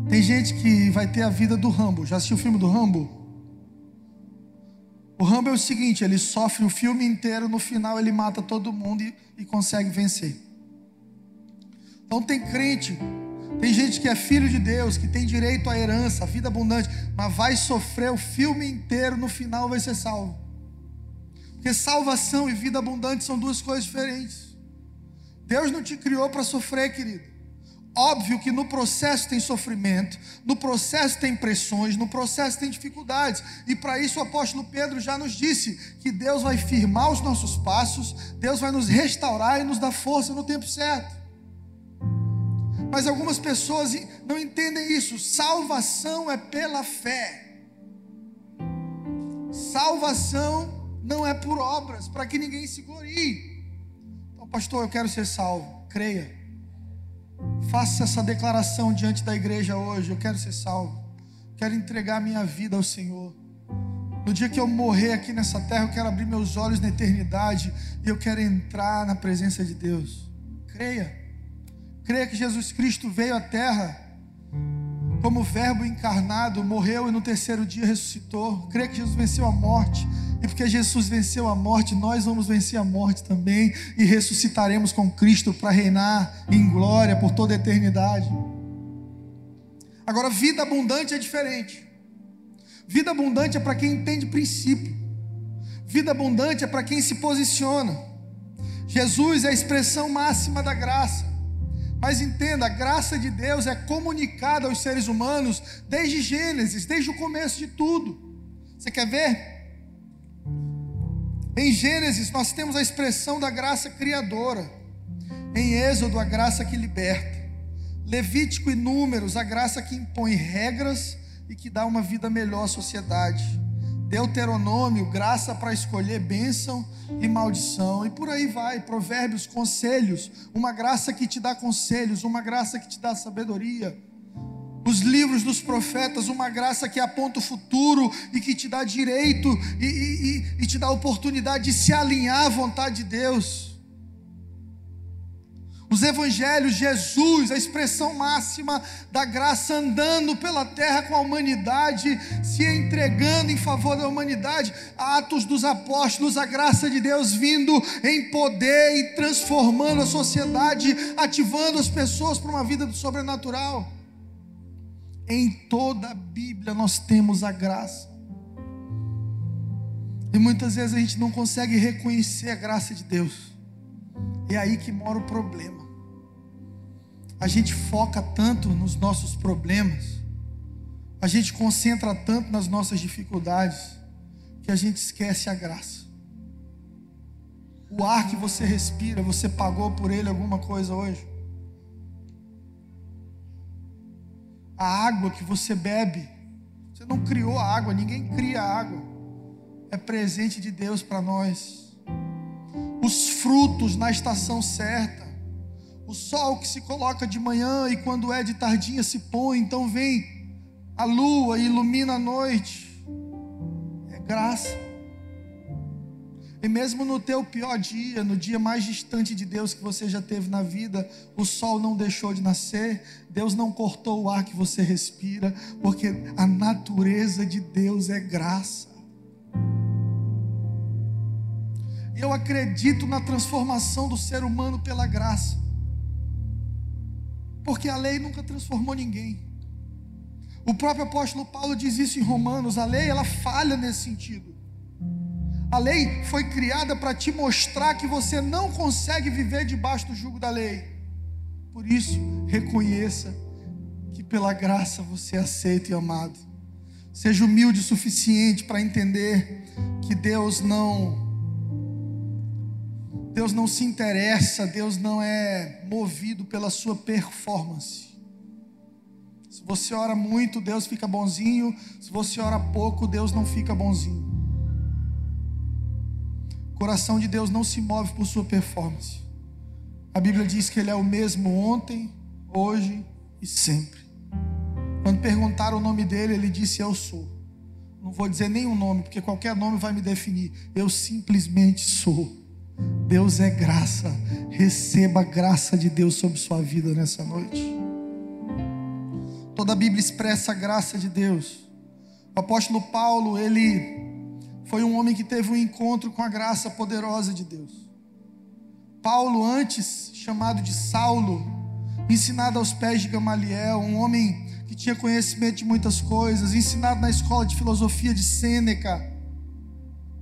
Tem 0.07 0.21
gente 0.21 0.53
que 0.53 0.91
vai 0.91 1.11
ter 1.11 1.23
a 1.23 1.29
vida 1.29 1.57
do 1.57 1.69
Rambo. 1.69 2.05
Já 2.05 2.17
assistiu 2.17 2.37
o 2.37 2.39
filme 2.39 2.59
do 2.59 2.69
Rambo? 2.69 3.09
O 5.17 5.23
Rambo 5.23 5.49
é 5.49 5.53
o 5.53 5.57
seguinte: 5.57 6.03
ele 6.03 6.19
sofre 6.19 6.63
o 6.63 6.69
filme 6.69 7.03
inteiro, 7.03 7.49
no 7.49 7.57
final 7.57 7.97
ele 7.97 8.11
mata 8.11 8.43
todo 8.43 8.71
mundo 8.71 9.01
e, 9.01 9.15
e 9.39 9.43
consegue 9.43 9.89
vencer. 9.89 10.39
Então 12.05 12.21
tem 12.21 12.39
crente, 12.39 12.95
tem 13.59 13.73
gente 13.73 13.99
que 13.99 14.07
é 14.07 14.15
filho 14.15 14.47
de 14.47 14.59
Deus, 14.59 14.97
que 14.97 15.07
tem 15.07 15.25
direito 15.25 15.67
à 15.67 15.75
herança, 15.75 16.25
à 16.25 16.27
vida 16.27 16.47
abundante, 16.47 16.87
mas 17.17 17.33
vai 17.33 17.55
sofrer 17.55 18.11
o 18.11 18.17
filme 18.17 18.69
inteiro, 18.69 19.17
no 19.17 19.27
final 19.27 19.67
vai 19.67 19.79
ser 19.79 19.95
salvo. 19.95 20.37
Porque 21.53 21.73
salvação 21.73 22.47
e 22.47 22.53
vida 22.53 22.77
abundante 22.77 23.23
são 23.23 23.39
duas 23.39 23.63
coisas 23.63 23.85
diferentes. 23.85 24.44
Deus 25.45 25.71
não 25.71 25.83
te 25.83 25.95
criou 25.95 26.29
para 26.29 26.43
sofrer, 26.43 26.93
querido. 26.93 27.35
Óbvio 27.97 28.39
que 28.39 28.51
no 28.51 28.65
processo 28.65 29.29
tem 29.29 29.39
sofrimento, 29.39 30.19
no 30.43 30.57
processo 30.57 31.17
tem 31.17 31.33
pressões, 31.33 31.95
no 31.95 32.09
processo 32.09 32.59
tem 32.59 32.69
dificuldades, 32.69 33.41
e 33.65 33.73
para 33.73 33.97
isso 33.97 34.19
o 34.19 34.23
apóstolo 34.23 34.65
Pedro 34.65 34.99
já 34.99 35.17
nos 35.17 35.31
disse 35.31 35.77
que 36.01 36.11
Deus 36.11 36.41
vai 36.41 36.57
firmar 36.57 37.09
os 37.09 37.21
nossos 37.21 37.55
passos, 37.55 38.33
Deus 38.33 38.59
vai 38.59 38.69
nos 38.69 38.89
restaurar 38.89 39.61
e 39.61 39.63
nos 39.63 39.79
dar 39.79 39.93
força 39.93 40.33
no 40.33 40.43
tempo 40.43 40.67
certo. 40.67 41.15
Mas 42.91 43.07
algumas 43.07 43.39
pessoas 43.39 43.95
não 44.27 44.37
entendem 44.37 44.91
isso. 44.91 45.17
Salvação 45.17 46.29
é 46.29 46.37
pela 46.37 46.83
fé. 46.83 47.63
Salvação 49.51 50.99
não 51.01 51.25
é 51.25 51.33
por 51.33 51.59
obras, 51.59 52.07
para 52.07 52.25
que 52.25 52.37
ninguém 52.37 52.67
se 52.67 52.81
glorie. 52.81 53.54
Pastor, 54.55 54.85
eu 54.85 54.89
quero 54.89 55.09
ser 55.09 55.25
salvo. 55.25 55.85
Creia. 55.89 56.33
Faça 57.69 58.05
essa 58.05 58.23
declaração 58.23 58.93
diante 58.93 59.21
da 59.21 59.35
igreja 59.35 59.75
hoje. 59.75 60.11
Eu 60.11 60.15
quero 60.15 60.37
ser 60.37 60.53
salvo. 60.53 60.97
Quero 61.57 61.75
entregar 61.75 62.21
minha 62.21 62.41
vida 62.45 62.77
ao 62.77 62.81
Senhor. 62.81 63.35
No 64.25 64.33
dia 64.33 64.47
que 64.47 64.57
eu 64.57 64.65
morrer 64.65 65.11
aqui 65.11 65.33
nessa 65.33 65.59
terra, 65.59 65.83
eu 65.83 65.89
quero 65.89 66.07
abrir 66.07 66.25
meus 66.25 66.55
olhos 66.55 66.79
na 66.79 66.87
eternidade 66.87 67.73
e 68.01 68.07
eu 68.07 68.17
quero 68.17 68.39
entrar 68.39 69.05
na 69.05 69.13
presença 69.13 69.61
de 69.61 69.73
Deus. 69.73 70.31
Creia. 70.69 71.13
Creia 72.05 72.25
que 72.25 72.37
Jesus 72.37 72.71
Cristo 72.71 73.09
veio 73.09 73.35
à 73.35 73.41
terra 73.41 73.99
como 75.21 75.43
verbo 75.43 75.83
encarnado, 75.83 76.63
morreu 76.63 77.09
e 77.09 77.11
no 77.11 77.19
terceiro 77.19 77.65
dia 77.65 77.85
ressuscitou. 77.85 78.69
Creia 78.69 78.87
que 78.87 78.95
Jesus 78.95 79.15
venceu 79.15 79.45
a 79.45 79.51
morte 79.51 80.07
e 80.45 80.47
porque 80.47 80.67
Jesus 80.67 81.09
venceu 81.09 81.47
a 81.47 81.55
morte, 81.55 81.95
nós 81.95 82.25
vamos 82.25 82.45
vencer 82.45 82.79
a 82.79 82.83
morte 82.83 83.23
também 83.23 83.73
e 83.97 84.05
ressuscitaremos 84.05 84.91
com 84.91 85.09
Cristo 85.09 85.51
para 85.51 85.71
reinar 85.71 86.45
em 86.51 86.69
glória 86.69 87.15
por 87.15 87.31
toda 87.31 87.53
a 87.53 87.57
eternidade. 87.57 88.29
Agora, 90.05 90.29
vida 90.29 90.61
abundante 90.61 91.15
é 91.15 91.17
diferente. 91.17 91.83
Vida 92.87 93.09
abundante 93.09 93.57
é 93.57 93.59
para 93.59 93.73
quem 93.73 93.93
entende 93.93 94.27
princípio. 94.27 94.95
Vida 95.87 96.11
abundante 96.11 96.63
é 96.63 96.67
para 96.67 96.83
quem 96.83 97.01
se 97.01 97.15
posiciona. 97.15 97.97
Jesus 98.87 99.45
é 99.45 99.49
a 99.49 99.53
expressão 99.53 100.07
máxima 100.09 100.61
da 100.61 100.75
graça. 100.75 101.25
Mas 101.99 102.21
entenda, 102.21 102.67
a 102.67 102.69
graça 102.69 103.17
de 103.17 103.31
Deus 103.31 103.65
é 103.65 103.73
comunicada 103.73 104.67
aos 104.67 104.79
seres 104.79 105.07
humanos 105.07 105.63
desde 105.89 106.21
Gênesis, 106.21 106.85
desde 106.85 107.09
o 107.09 107.15
começo 107.15 107.57
de 107.57 107.65
tudo. 107.65 108.37
Você 108.77 108.91
quer 108.91 109.09
ver? 109.09 109.54
Em 111.57 111.71
Gênesis, 111.71 112.31
nós 112.31 112.51
temos 112.51 112.75
a 112.75 112.81
expressão 112.81 113.39
da 113.39 113.49
graça 113.49 113.89
criadora. 113.89 114.69
Em 115.55 115.73
Êxodo, 115.73 116.19
a 116.19 116.25
graça 116.25 116.65
que 116.65 116.75
liberta. 116.75 117.33
Levítico 118.05 118.69
e 118.69 118.75
Números, 118.75 119.37
a 119.37 119.43
graça 119.43 119.81
que 119.81 119.95
impõe 119.95 120.35
regras 120.35 121.17
e 121.47 121.55
que 121.55 121.69
dá 121.69 121.85
uma 121.85 122.01
vida 122.01 122.29
melhor 122.29 122.65
à 122.65 122.67
sociedade. 122.67 123.43
Deuteronômio, 124.09 125.09
graça 125.09 125.55
para 125.55 125.73
escolher 125.73 126.19
bênção 126.19 126.85
e 127.21 127.27
maldição. 127.29 128.05
E 128.05 128.09
por 128.09 128.29
aí 128.29 128.47
vai. 128.47 128.81
Provérbios, 128.81 129.47
conselhos. 129.47 130.49
Uma 130.53 130.73
graça 130.73 131.13
que 131.13 131.25
te 131.25 131.39
dá 131.39 131.55
conselhos, 131.55 132.25
uma 132.25 132.41
graça 132.41 132.77
que 132.77 132.89
te 132.89 132.99
dá 132.99 133.15
sabedoria 133.15 133.97
os 134.85 134.99
livros 134.99 135.41
dos 135.41 135.59
profetas, 135.61 136.27
uma 136.27 136.47
graça 136.47 136.87
que 136.87 136.99
aponta 136.99 137.39
o 137.39 137.41
futuro 137.41 138.11
e 138.31 138.39
que 138.39 138.53
te 138.53 138.69
dá 138.69 138.83
direito 138.83 139.49
e, 139.79 139.85
e, 139.85 140.63
e, 140.63 140.67
te 140.67 140.77
dá 140.77 140.91
oportunidade 140.91 141.65
de 141.65 141.73
se 141.73 141.91
alinhar 141.91 142.45
à 142.45 142.49
vontade 142.49 142.97
de 142.97 143.05
Deus. 143.05 143.73
Os 145.89 146.03
evangelhos, 146.03 146.73
Jesus, 146.73 147.51
a 147.51 147.57
expressão 147.57 148.13
máxima 148.13 148.81
da 149.11 149.23
graça, 149.23 149.75
andando 149.75 150.35
pela 150.35 150.65
terra 150.65 151.03
com 151.03 151.15
a 151.15 151.21
humanidade, 151.21 152.19
se 152.43 152.63
entregando 152.63 153.51
em 153.51 153.57
favor 153.57 153.95
da 153.95 154.07
humanidade. 154.07 154.73
Atos 154.97 155.45
dos 155.45 155.63
apóstolos, 155.63 156.37
a 156.37 156.45
graça 156.45 156.89
de 156.89 156.99
Deus 156.99 157.33
vindo 157.33 157.71
em 158.03 158.29
poder 158.29 158.97
e 158.97 159.15
transformando 159.15 160.01
a 160.01 160.05
sociedade, 160.05 160.95
ativando 161.15 161.79
as 161.79 161.87
pessoas 161.87 162.37
para 162.37 162.51
uma 162.51 162.63
vida 162.63 162.85
do 162.85 162.93
sobrenatural. 162.93 163.94
Em 165.27 165.49
toda 165.67 166.09
a 166.09 166.13
Bíblia 166.13 166.73
nós 166.73 166.99
temos 166.99 167.43
a 167.43 167.51
graça. 167.51 168.13
E 170.33 170.37
muitas 170.37 170.75
vezes 170.75 170.93
a 170.93 170.99
gente 170.99 171.17
não 171.17 171.31
consegue 171.31 171.77
reconhecer 171.77 172.51
a 172.51 172.55
graça 172.55 172.93
de 172.93 173.03
Deus. 173.03 173.53
É 174.49 174.57
aí 174.57 174.77
que 174.77 174.91
mora 174.91 175.17
o 175.17 175.25
problema. 175.25 175.83
A 177.39 177.47
gente 177.47 177.73
foca 177.73 178.21
tanto 178.21 178.69
nos 178.69 178.95
nossos 178.95 179.35
problemas, 179.35 180.21
a 181.21 181.27
gente 181.27 181.53
concentra 181.53 182.13
tanto 182.13 182.51
nas 182.51 182.67
nossas 182.67 182.99
dificuldades, 182.99 183.97
que 184.61 184.71
a 184.71 184.75
gente 184.75 184.97
esquece 184.97 185.49
a 185.49 185.53
graça. 185.53 186.05
O 187.89 188.03
ar 188.03 188.27
que 188.27 188.35
você 188.35 188.65
respira, 188.65 189.21
você 189.21 189.47
pagou 189.47 189.91
por 189.91 190.11
ele 190.11 190.27
alguma 190.27 190.59
coisa 190.59 190.93
hoje? 190.93 191.25
A 194.77 195.07
água 195.07 195.31
que 195.31 195.43
você 195.43 195.73
bebe, 195.73 196.27
você 196.93 197.05
não 197.05 197.23
criou 197.23 197.57
a 197.57 197.75
água, 197.75 197.93
ninguém 197.93 198.27
cria 198.29 198.61
a 198.61 198.79
água. 198.79 199.01
É 199.91 199.97
presente 199.97 200.59
de 200.59 200.71
Deus 200.71 201.01
para 201.01 201.21
nós. 201.21 201.95
Os 203.01 203.29
frutos 203.29 203.95
na 203.95 204.11
estação 204.11 204.61
certa. 204.61 205.25
O 206.07 206.13
sol 206.13 206.59
que 206.59 206.67
se 206.67 206.81
coloca 206.81 207.25
de 207.25 207.39
manhã 207.39 207.87
e 207.89 207.97
quando 207.97 208.31
é 208.31 208.43
de 208.43 208.53
tardinha 208.53 209.01
se 209.01 209.19
põe, 209.19 209.59
então 209.59 209.87
vem 209.87 210.23
a 210.97 211.05
lua 211.05 211.57
e 211.57 211.65
ilumina 211.65 212.13
a 212.13 212.19
noite. 212.19 213.05
É 214.11 214.19
graça. 214.19 214.84
E 216.61 216.67
mesmo 216.67 217.05
no 217.05 217.19
teu 217.19 217.43
pior 217.43 217.77
dia, 217.77 218.23
no 218.23 218.35
dia 218.35 218.57
mais 218.57 218.83
distante 218.83 219.35
de 219.35 219.45
Deus 219.45 219.73
que 219.73 219.83
você 219.83 220.09
já 220.09 220.21
teve 220.21 220.49
na 220.49 220.63
vida, 220.63 221.07
o 221.37 221.45
sol 221.45 221.79
não 221.79 221.95
deixou 221.95 222.33
de 222.33 222.41
nascer, 222.41 223.03
Deus 223.29 223.53
não 223.53 223.71
cortou 223.71 224.23
o 224.23 224.29
ar 224.29 224.43
que 224.43 224.55
você 224.55 224.81
respira, 224.81 225.53
porque 225.81 226.13
a 226.37 226.47
natureza 226.47 227.45
de 227.45 227.59
Deus 227.59 228.09
é 228.09 228.19
graça. 228.19 228.87
Eu 232.15 232.31
acredito 232.31 233.05
na 233.05 233.19
transformação 233.19 234.07
do 234.07 234.17
ser 234.17 234.43
humano 234.43 234.79
pela 234.79 235.05
graça. 235.05 235.57
Porque 237.63 237.89
a 237.89 237.97
lei 237.97 238.19
nunca 238.19 238.41
transformou 238.41 238.95
ninguém. 238.95 239.45
O 240.65 240.73
próprio 240.73 241.05
apóstolo 241.05 241.45
Paulo 241.45 241.75
diz 241.75 241.99
isso 241.99 242.17
em 242.17 242.23
Romanos, 242.23 242.77
a 242.77 242.85
lei 242.85 243.09
ela 243.09 243.23
falha 243.23 243.75
nesse 243.75 244.03
sentido. 244.03 244.54
A 245.71 245.77
lei 245.77 246.23
foi 246.25 246.43
criada 246.45 246.95
para 246.95 247.13
te 247.13 247.31
mostrar 247.31 247.95
que 247.95 248.07
você 248.07 248.39
não 248.39 248.71
consegue 248.71 249.29
viver 249.29 249.65
debaixo 249.65 250.07
do 250.07 250.15
jugo 250.15 250.39
da 250.39 250.49
lei. 250.49 250.83
Por 251.73 251.85
isso, 251.85 252.19
reconheça 252.47 253.35
que 254.13 254.23
pela 254.23 254.53
graça 254.53 255.01
você 255.01 255.35
é 255.35 255.39
aceito 255.39 255.89
e 255.89 255.93
amado. 255.93 256.39
Seja 257.11 257.45
humilde 257.45 257.79
o 257.79 257.83
suficiente 257.83 258.63
para 258.63 258.81
entender 258.81 259.63
que 260.05 260.15
Deus 260.15 260.61
não 260.61 261.23
Deus 263.33 263.51
não 263.51 263.67
se 263.67 263.83
interessa, 263.83 264.65
Deus 264.65 264.95
não 264.97 265.21
é 265.21 265.83
movido 265.89 266.45
pela 266.45 266.69
sua 266.69 266.95
performance. 266.95 268.05
Se 269.49 269.61
você 269.63 269.93
ora 269.93 270.15
muito, 270.15 270.61
Deus 270.61 270.87
fica 270.87 271.05
bonzinho. 271.05 271.75
Se 271.99 272.11
você 272.11 272.39
ora 272.39 272.59
pouco, 272.59 273.05
Deus 273.05 273.33
não 273.33 273.45
fica 273.45 273.75
bonzinho. 273.75 274.34
O 276.75 276.77
coração 276.77 277.17
de 277.17 277.27
Deus 277.27 277.49
não 277.49 277.63
se 277.63 277.79
move 277.79 278.11
por 278.13 278.25
sua 278.25 278.43
performance. 278.43 279.21
A 280.13 280.19
Bíblia 280.19 280.45
diz 280.45 280.69
que 280.69 280.77
Ele 280.77 280.89
é 280.89 280.95
o 280.95 281.03
mesmo 281.03 281.49
ontem, 281.57 282.13
hoje 282.53 283.05
e 283.41 283.47
sempre. 283.47 284.01
Quando 285.01 285.21
perguntaram 285.21 285.77
o 285.77 285.79
nome 285.79 286.03
dele, 286.03 286.33
ele 286.33 286.49
disse: 286.49 286.81
Eu 286.81 286.93
sou. 286.93 287.31
Não 288.01 288.11
vou 288.11 288.27
dizer 288.27 288.49
nenhum 288.49 288.75
nome, 288.75 289.03
porque 289.03 289.21
qualquer 289.21 289.55
nome 289.55 289.77
vai 289.77 289.93
me 289.93 290.01
definir. 290.01 290.51
Eu 290.75 290.89
simplesmente 290.89 291.81
sou. 291.81 292.29
Deus 293.07 293.39
é 293.39 293.49
graça. 293.49 294.13
Receba 294.49 295.21
a 295.21 295.23
graça 295.23 295.77
de 295.77 295.89
Deus 295.89 296.15
sobre 296.15 296.37
sua 296.37 296.61
vida 296.61 296.93
nessa 296.93 297.23
noite. 297.23 297.73
Toda 299.55 299.71
a 299.71 299.75
Bíblia 299.75 299.99
expressa 299.99 300.51
a 300.51 300.55
graça 300.55 300.97
de 300.97 301.07
Deus. 301.07 301.69
O 302.35 302.39
apóstolo 302.41 302.81
Paulo, 302.81 303.37
ele 303.37 304.04
foi 304.65 304.83
um 304.83 304.97
homem 304.97 305.15
que 305.15 305.23
teve 305.23 305.51
um 305.51 305.55
encontro 305.55 306.11
com 306.11 306.21
a 306.21 306.29
graça 306.29 306.69
poderosa 306.69 307.33
de 307.33 307.43
Deus. 307.43 307.71
Paulo, 309.01 309.45
antes 309.45 310.11
chamado 310.13 310.61
de 310.61 310.73
Saulo, 310.73 311.45
ensinado 312.09 312.57
aos 312.57 312.73
pés 312.73 313.01
de 313.01 313.07
Gamaliel, 313.07 313.79
um 313.79 313.97
homem 313.97 314.45
que 314.65 314.75
tinha 314.75 314.95
conhecimento 314.95 315.57
de 315.57 315.65
muitas 315.65 316.01
coisas, 316.01 316.53
ensinado 316.53 316.99
na 316.99 317.09
escola 317.09 317.45
de 317.45 317.55
filosofia 317.55 318.13
de 318.13 318.23
Sêneca, 318.23 319.13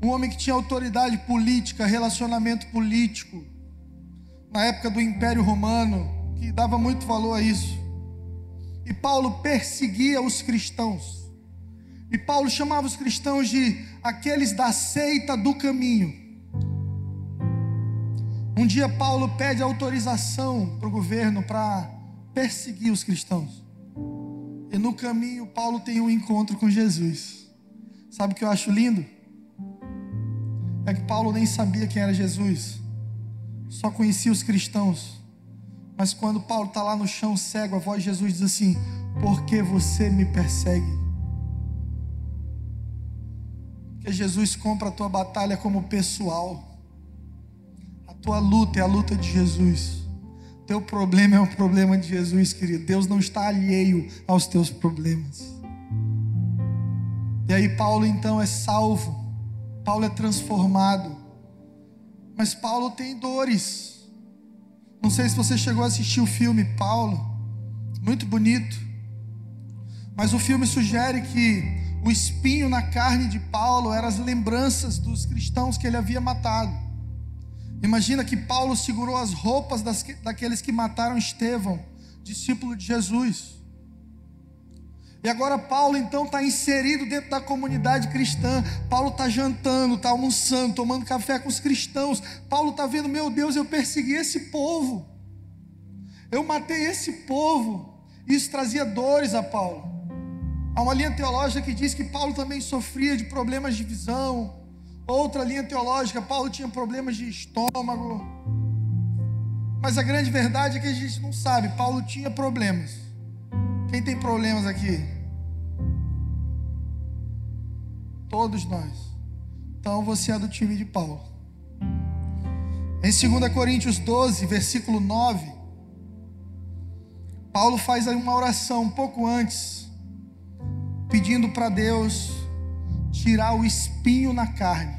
um 0.03 0.09
homem 0.09 0.29
que 0.29 0.37
tinha 0.37 0.53
autoridade 0.53 1.17
política, 1.19 1.85
relacionamento 1.85 2.67
político, 2.67 3.41
na 4.51 4.65
época 4.65 4.89
do 4.89 4.99
Império 4.99 5.41
Romano, 5.41 6.35
que 6.35 6.51
dava 6.51 6.77
muito 6.77 7.05
valor 7.05 7.35
a 7.35 7.41
isso. 7.41 7.81
E 8.85 8.93
Paulo 8.93 9.39
perseguia 9.39 10.21
os 10.21 10.41
cristãos. 10.41 11.22
E 12.13 12.17
Paulo 12.17 12.47
chamava 12.47 12.85
os 12.85 12.95
cristãos 12.95 13.49
de 13.49 13.83
aqueles 14.03 14.51
da 14.51 14.71
seita 14.71 15.35
do 15.35 15.55
caminho. 15.55 16.13
Um 18.55 18.67
dia 18.67 18.87
Paulo 18.87 19.29
pede 19.29 19.63
autorização 19.63 20.77
para 20.77 20.87
o 20.87 20.91
governo 20.91 21.41
para 21.41 21.89
perseguir 22.31 22.91
os 22.91 23.03
cristãos. 23.03 23.63
E 24.71 24.77
no 24.77 24.93
caminho 24.93 25.47
Paulo 25.47 25.79
tem 25.79 25.99
um 25.99 26.07
encontro 26.07 26.55
com 26.57 26.69
Jesus. 26.69 27.47
Sabe 28.11 28.33
o 28.33 28.35
que 28.35 28.43
eu 28.43 28.49
acho 28.49 28.69
lindo? 28.69 29.03
É 30.85 30.93
que 30.93 31.01
Paulo 31.01 31.31
nem 31.31 31.47
sabia 31.47 31.87
quem 31.87 31.99
era 31.99 32.13
Jesus. 32.13 32.79
Só 33.69 33.89
conhecia 33.89 34.31
os 34.31 34.43
cristãos. 34.43 35.19
Mas 35.97 36.13
quando 36.13 36.41
Paulo 36.41 36.67
está 36.67 36.83
lá 36.83 36.95
no 36.95 37.07
chão 37.07 37.35
cego, 37.35 37.75
a 37.75 37.79
voz 37.79 38.03
de 38.03 38.09
Jesus 38.09 38.33
diz 38.33 38.41
assim: 38.43 38.77
Por 39.19 39.45
que 39.45 39.63
você 39.63 40.11
me 40.11 40.25
persegue? 40.25 41.02
Que 44.03 44.11
Jesus 44.11 44.55
compra 44.55 44.89
a 44.89 44.91
tua 44.91 45.07
batalha 45.07 45.55
como 45.55 45.83
pessoal. 45.83 46.77
A 48.07 48.13
tua 48.13 48.39
luta 48.39 48.79
é 48.79 48.81
a 48.81 48.85
luta 48.85 49.15
de 49.15 49.31
Jesus. 49.31 50.03
Teu 50.67 50.81
problema 50.81 51.35
é 51.35 51.39
o 51.39 51.47
problema 51.47 51.97
de 51.97 52.09
Jesus, 52.09 52.51
querido. 52.53 52.85
Deus 52.85 53.07
não 53.07 53.19
está 53.19 53.47
alheio 53.47 54.07
aos 54.27 54.45
teus 54.45 54.69
problemas. 54.69 55.43
E 57.47 57.53
aí 57.53 57.69
Paulo 57.69 58.05
então 58.05 58.41
é 58.41 58.45
salvo. 58.45 59.23
Paulo 59.83 60.05
é 60.05 60.09
transformado. 60.09 61.15
Mas 62.35 62.53
Paulo 62.53 62.91
tem 62.91 63.17
dores. 63.17 64.01
Não 65.01 65.09
sei 65.09 65.29
se 65.29 65.35
você 65.35 65.57
chegou 65.57 65.83
a 65.83 65.87
assistir 65.87 66.21
o 66.21 66.25
filme 66.25 66.65
Paulo. 66.75 67.19
Muito 68.01 68.25
bonito. 68.25 68.77
Mas 70.15 70.33
o 70.33 70.39
filme 70.39 70.65
sugere 70.65 71.21
que 71.21 71.83
o 72.03 72.11
espinho 72.11 72.67
na 72.67 72.81
carne 72.81 73.29
de 73.29 73.39
Paulo 73.39 73.93
eram 73.93 74.07
as 74.07 74.19
lembranças 74.19 74.99
dos 74.99 75.25
cristãos 75.25 75.77
que 75.77 75.87
ele 75.87 75.95
havia 75.95 76.19
matado. 76.19 76.77
Imagina 77.81 78.25
que 78.25 78.35
Paulo 78.35 78.75
segurou 78.75 79.15
as 79.15 79.33
roupas 79.33 79.81
das, 79.81 80.03
daqueles 80.21 80.61
que 80.61 80.71
mataram 80.71 81.17
Estevão, 81.17 81.79
discípulo 82.21 82.75
de 82.75 82.85
Jesus. 82.85 83.53
E 85.23 85.29
agora 85.29 85.57
Paulo 85.57 85.95
então 85.95 86.25
está 86.25 86.43
inserido 86.43 87.05
dentro 87.05 87.29
da 87.29 87.39
comunidade 87.39 88.09
cristã. 88.09 88.61
Paulo 88.89 89.07
está 89.07 89.29
jantando, 89.29 89.95
está 89.95 90.09
almoçando, 90.09 90.75
tomando 90.75 91.05
café 91.05 91.39
com 91.39 91.47
os 91.47 91.61
cristãos. 91.61 92.21
Paulo 92.49 92.71
está 92.71 92.85
vendo, 92.85 93.07
meu 93.07 93.29
Deus, 93.29 93.55
eu 93.55 93.63
persegui 93.63 94.15
esse 94.15 94.51
povo. 94.51 95.05
Eu 96.29 96.43
matei 96.43 96.85
esse 96.87 97.13
povo. 97.25 98.03
Isso 98.27 98.51
trazia 98.51 98.85
dores 98.85 99.33
a 99.33 99.41
Paulo. 99.41 99.92
Há 100.75 100.81
uma 100.81 100.93
linha 100.93 101.11
teológica 101.11 101.61
que 101.61 101.73
diz 101.73 101.93
que 101.93 102.03
Paulo 102.03 102.33
também 102.33 102.59
sofria 102.59 103.15
de 103.15 103.25
problemas 103.25 103.75
de 103.75 103.83
visão. 103.83 104.55
Outra 105.05 105.43
linha 105.43 105.63
teológica, 105.63 106.21
Paulo 106.21 106.49
tinha 106.49 106.67
problemas 106.67 107.15
de 107.15 107.29
estômago. 107.29 108.25
Mas 109.81 109.97
a 109.97 110.03
grande 110.03 110.31
verdade 110.31 110.77
é 110.77 110.81
que 110.81 110.87
a 110.87 110.93
gente 110.93 111.19
não 111.19 111.31
sabe. 111.33 111.69
Paulo 111.77 112.01
tinha 112.03 112.31
problemas. 112.31 112.97
Quem 113.89 114.01
tem 114.01 114.19
problemas 114.19 114.65
aqui? 114.65 115.05
Todos 118.29 118.65
nós. 118.65 119.13
Então 119.79 120.03
você 120.03 120.31
é 120.31 120.39
do 120.39 120.47
time 120.47 120.75
de 120.75 120.85
Paulo. 120.85 121.21
Em 123.03 123.11
2 123.11 123.53
Coríntios 123.53 123.99
12, 123.99 124.45
versículo 124.45 125.01
9, 125.01 125.51
Paulo 127.51 127.77
faz 127.77 128.07
uma 128.07 128.33
oração 128.33 128.83
um 128.83 128.89
pouco 128.89 129.27
antes, 129.27 129.89
pedindo 131.13 131.49
para 131.49 131.69
Deus 131.69 132.31
tirar 133.11 133.53
o 133.53 133.63
espinho 133.63 134.33
na 134.33 134.47
carne. 134.47 134.97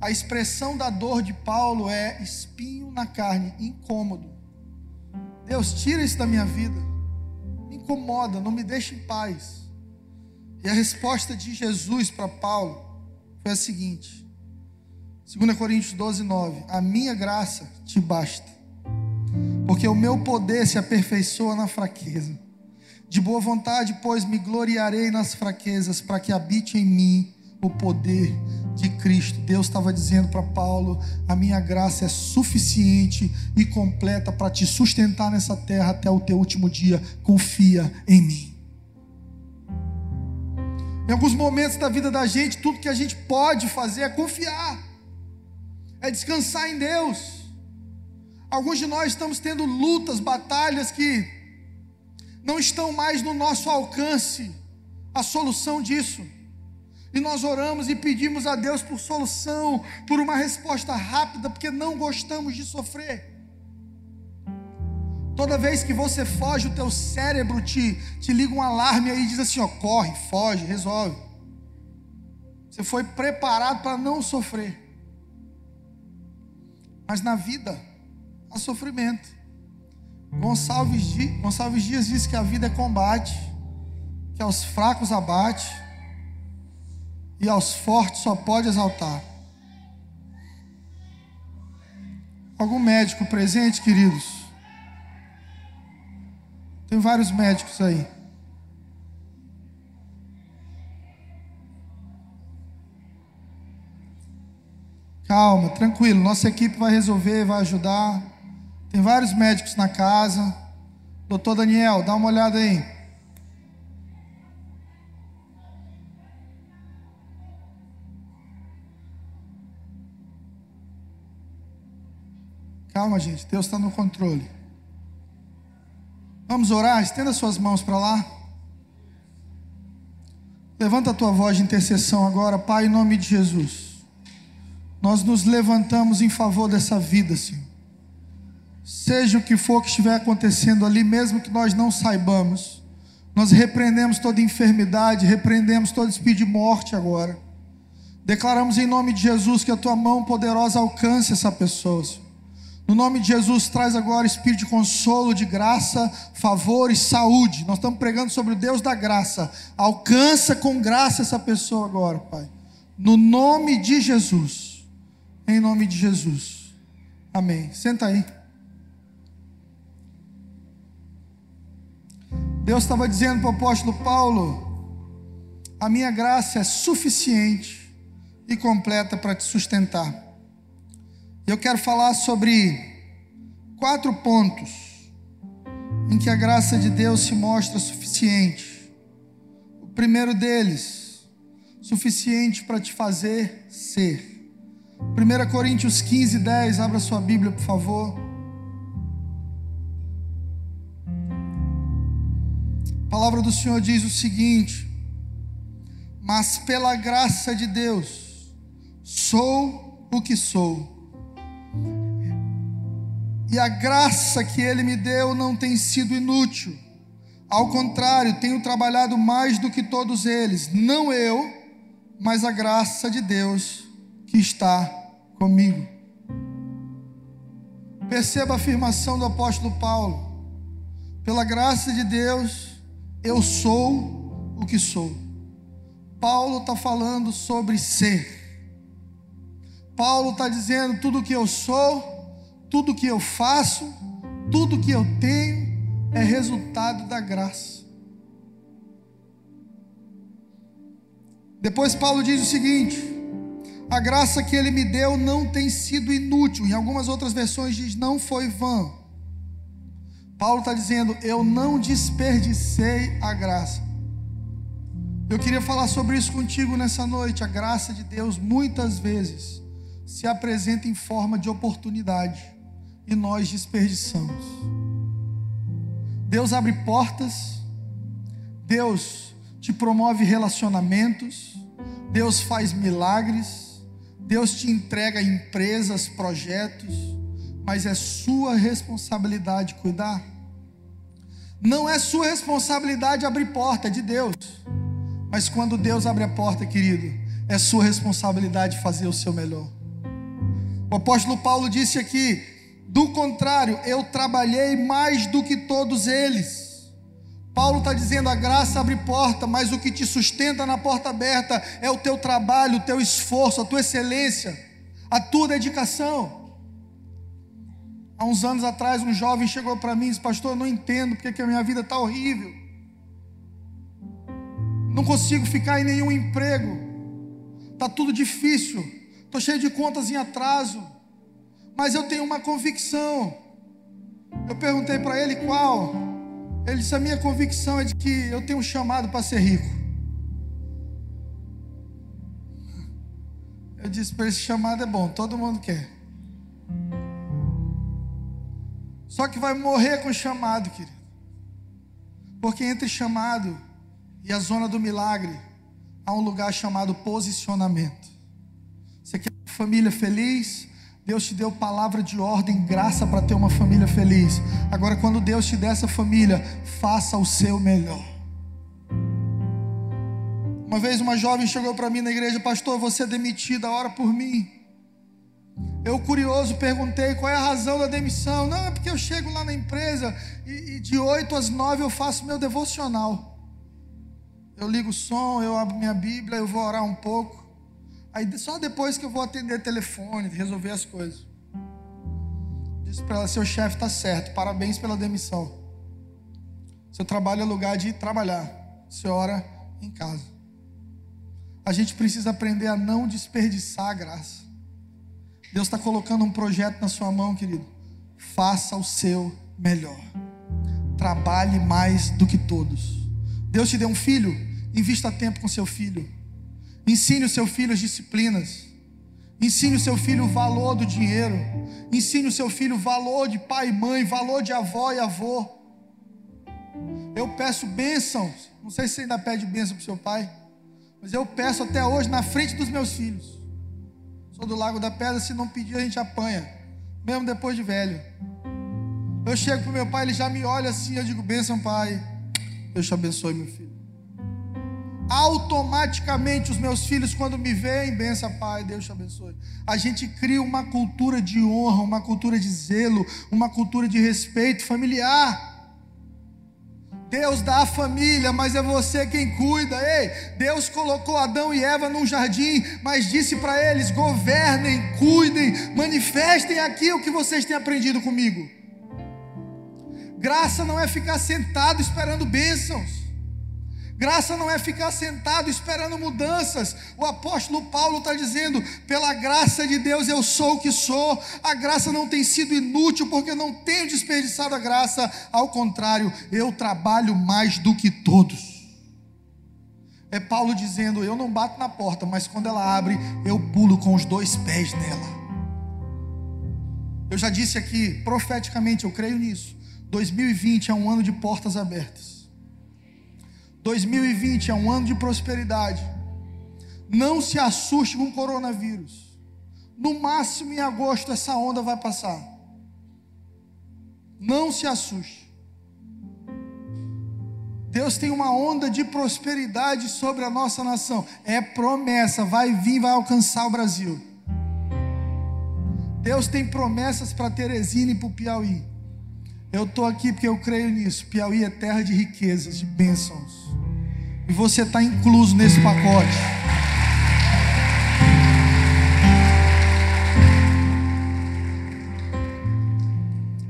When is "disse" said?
301.68-301.98, 320.10-320.20, 336.78-336.94, 343.90-344.14, 392.82-393.04, 463.08-463.36, 497.30-497.56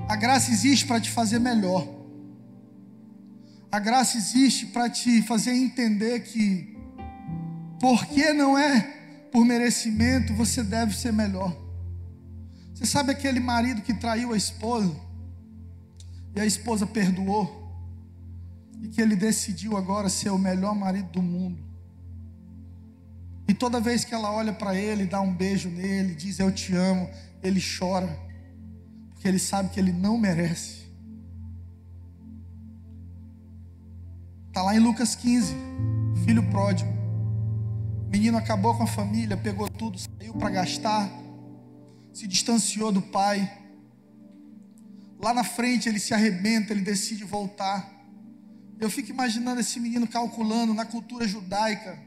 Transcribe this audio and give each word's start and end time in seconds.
A 0.09 0.17
graça 0.17 0.51
existe 0.51 0.87
para 0.87 1.01
te 1.01 1.11
fazer 1.11 1.39
melhor. 1.39 1.87
A 3.71 3.79
graça 3.79 4.17
existe 4.17 4.67
para 4.67 4.89
te 4.89 5.21
fazer 5.23 5.53
entender 5.53 6.21
que, 6.21 6.77
porque 7.81 8.33
não 8.33 8.57
é 8.57 8.81
por 9.31 9.45
merecimento, 9.45 10.33
você 10.33 10.62
deve 10.62 10.97
ser 10.97 11.12
melhor. 11.12 11.55
Você 12.75 12.87
sabe 12.87 13.12
aquele 13.12 13.41
marido 13.41 13.83
que 13.83 13.93
traiu 13.93 14.33
a 14.33 14.37
esposa, 14.37 14.95
e 16.35 16.41
a 16.41 16.47
esposa 16.47 16.87
perdoou, 16.87 17.65
e 18.83 18.89
que 18.89 19.01
ele 19.01 19.17
decidiu 19.17 19.77
agora 19.77 20.09
ser 20.09 20.31
o 20.31 20.39
melhor 20.39 20.75
marido 20.75 21.09
do 21.11 21.23
mundo. 21.23 21.65
E 23.49 23.55
toda 23.55 23.81
vez 23.81 24.05
que 24.05 24.15
ela 24.15 24.31
olha 24.31 24.53
para 24.53 24.75
ele, 24.75 25.07
dá 25.07 25.21
um 25.21 25.33
beijo 25.33 25.69
nele, 25.69 26.15
diz 26.15 26.39
eu 26.39 26.51
te 26.51 26.75
amo, 26.75 27.09
ele 27.43 27.61
chora, 27.61 28.19
porque 29.11 29.29
ele 29.29 29.39
sabe 29.39 29.71
que 29.71 29.79
ele 29.79 29.93
não 29.93 30.19
merece. 30.19 30.87
Está 34.49 34.62
lá 34.62 34.75
em 34.75 34.81
Lucas 34.81 35.15
15, 35.15 35.55
filho 36.25 36.43
pródigo. 36.51 36.91
O 38.07 38.11
menino 38.11 38.39
acabou 38.39 38.75
com 38.75 38.83
a 38.83 38.87
família, 38.87 39.37
pegou 39.37 39.69
tudo, 39.69 39.99
saiu 39.99 40.35
para 40.35 40.51
gastar, 40.51 41.11
se 42.12 42.27
distanciou 42.27 42.91
do 42.91 43.03
pai. 43.03 43.53
Lá 45.23 45.33
na 45.33 45.45
frente 45.45 45.89
ele 45.89 46.01
se 46.01 46.15
arrebenta, 46.15 46.73
ele 46.73 46.83
decide 46.83 47.23
voltar. 47.23 47.96
Eu 48.79 48.91
fico 48.91 49.11
imaginando 49.11 49.61
esse 49.61 49.81
menino 49.81 50.07
calculando 50.07 50.75
na 50.75 50.85
cultura 50.85 51.27
judaica, 51.27 51.99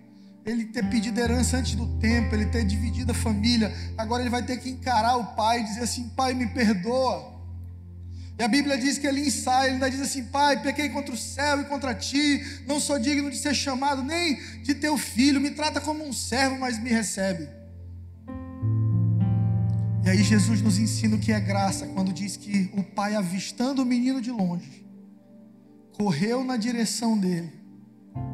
ele 0.45 0.65
ter 0.65 0.87
pedido 0.89 1.19
herança 1.19 1.57
antes 1.57 1.75
do 1.75 1.87
tempo, 1.99 2.33
ele 2.33 2.45
ter 2.45 2.63
dividido 2.63 3.11
a 3.11 3.15
família, 3.15 3.73
agora 3.97 4.21
ele 4.21 4.29
vai 4.29 4.43
ter 4.43 4.57
que 4.57 4.69
encarar 4.69 5.17
o 5.17 5.35
pai 5.35 5.61
e 5.61 5.63
dizer 5.63 5.81
assim: 5.81 6.09
Pai, 6.09 6.33
me 6.33 6.47
perdoa. 6.47 7.39
E 8.37 8.43
a 8.43 8.47
Bíblia 8.47 8.77
diz 8.77 8.97
que 8.97 9.05
ele 9.05 9.27
ensaia, 9.27 9.65
ele 9.65 9.73
ainda 9.73 9.89
diz 9.89 9.99
assim: 9.99 10.23
Pai, 10.25 10.61
pequei 10.61 10.89
contra 10.89 11.13
o 11.13 11.17
céu 11.17 11.59
e 11.61 11.65
contra 11.65 11.93
ti, 11.93 12.43
não 12.67 12.79
sou 12.79 12.99
digno 12.99 13.29
de 13.29 13.37
ser 13.37 13.53
chamado 13.53 14.03
nem 14.03 14.39
de 14.63 14.75
teu 14.75 14.97
filho, 14.97 15.41
me 15.41 15.51
trata 15.51 15.81
como 15.81 16.07
um 16.07 16.13
servo, 16.13 16.57
mas 16.59 16.81
me 16.81 16.89
recebe. 16.89 17.49
E 20.05 20.09
aí 20.09 20.23
Jesus 20.23 20.61
nos 20.61 20.79
ensina 20.79 21.15
o 21.15 21.19
que 21.19 21.31
é 21.31 21.39
graça, 21.39 21.85
quando 21.87 22.13
diz 22.13 22.37
que 22.37 22.69
o 22.73 22.83
pai, 22.83 23.15
avistando 23.15 23.81
o 23.81 23.85
menino 23.85 24.21
de 24.21 24.31
longe, 24.31 24.88
correu 25.99 26.45
na 26.45 26.55
direção 26.55 27.17
dele, 27.17 27.51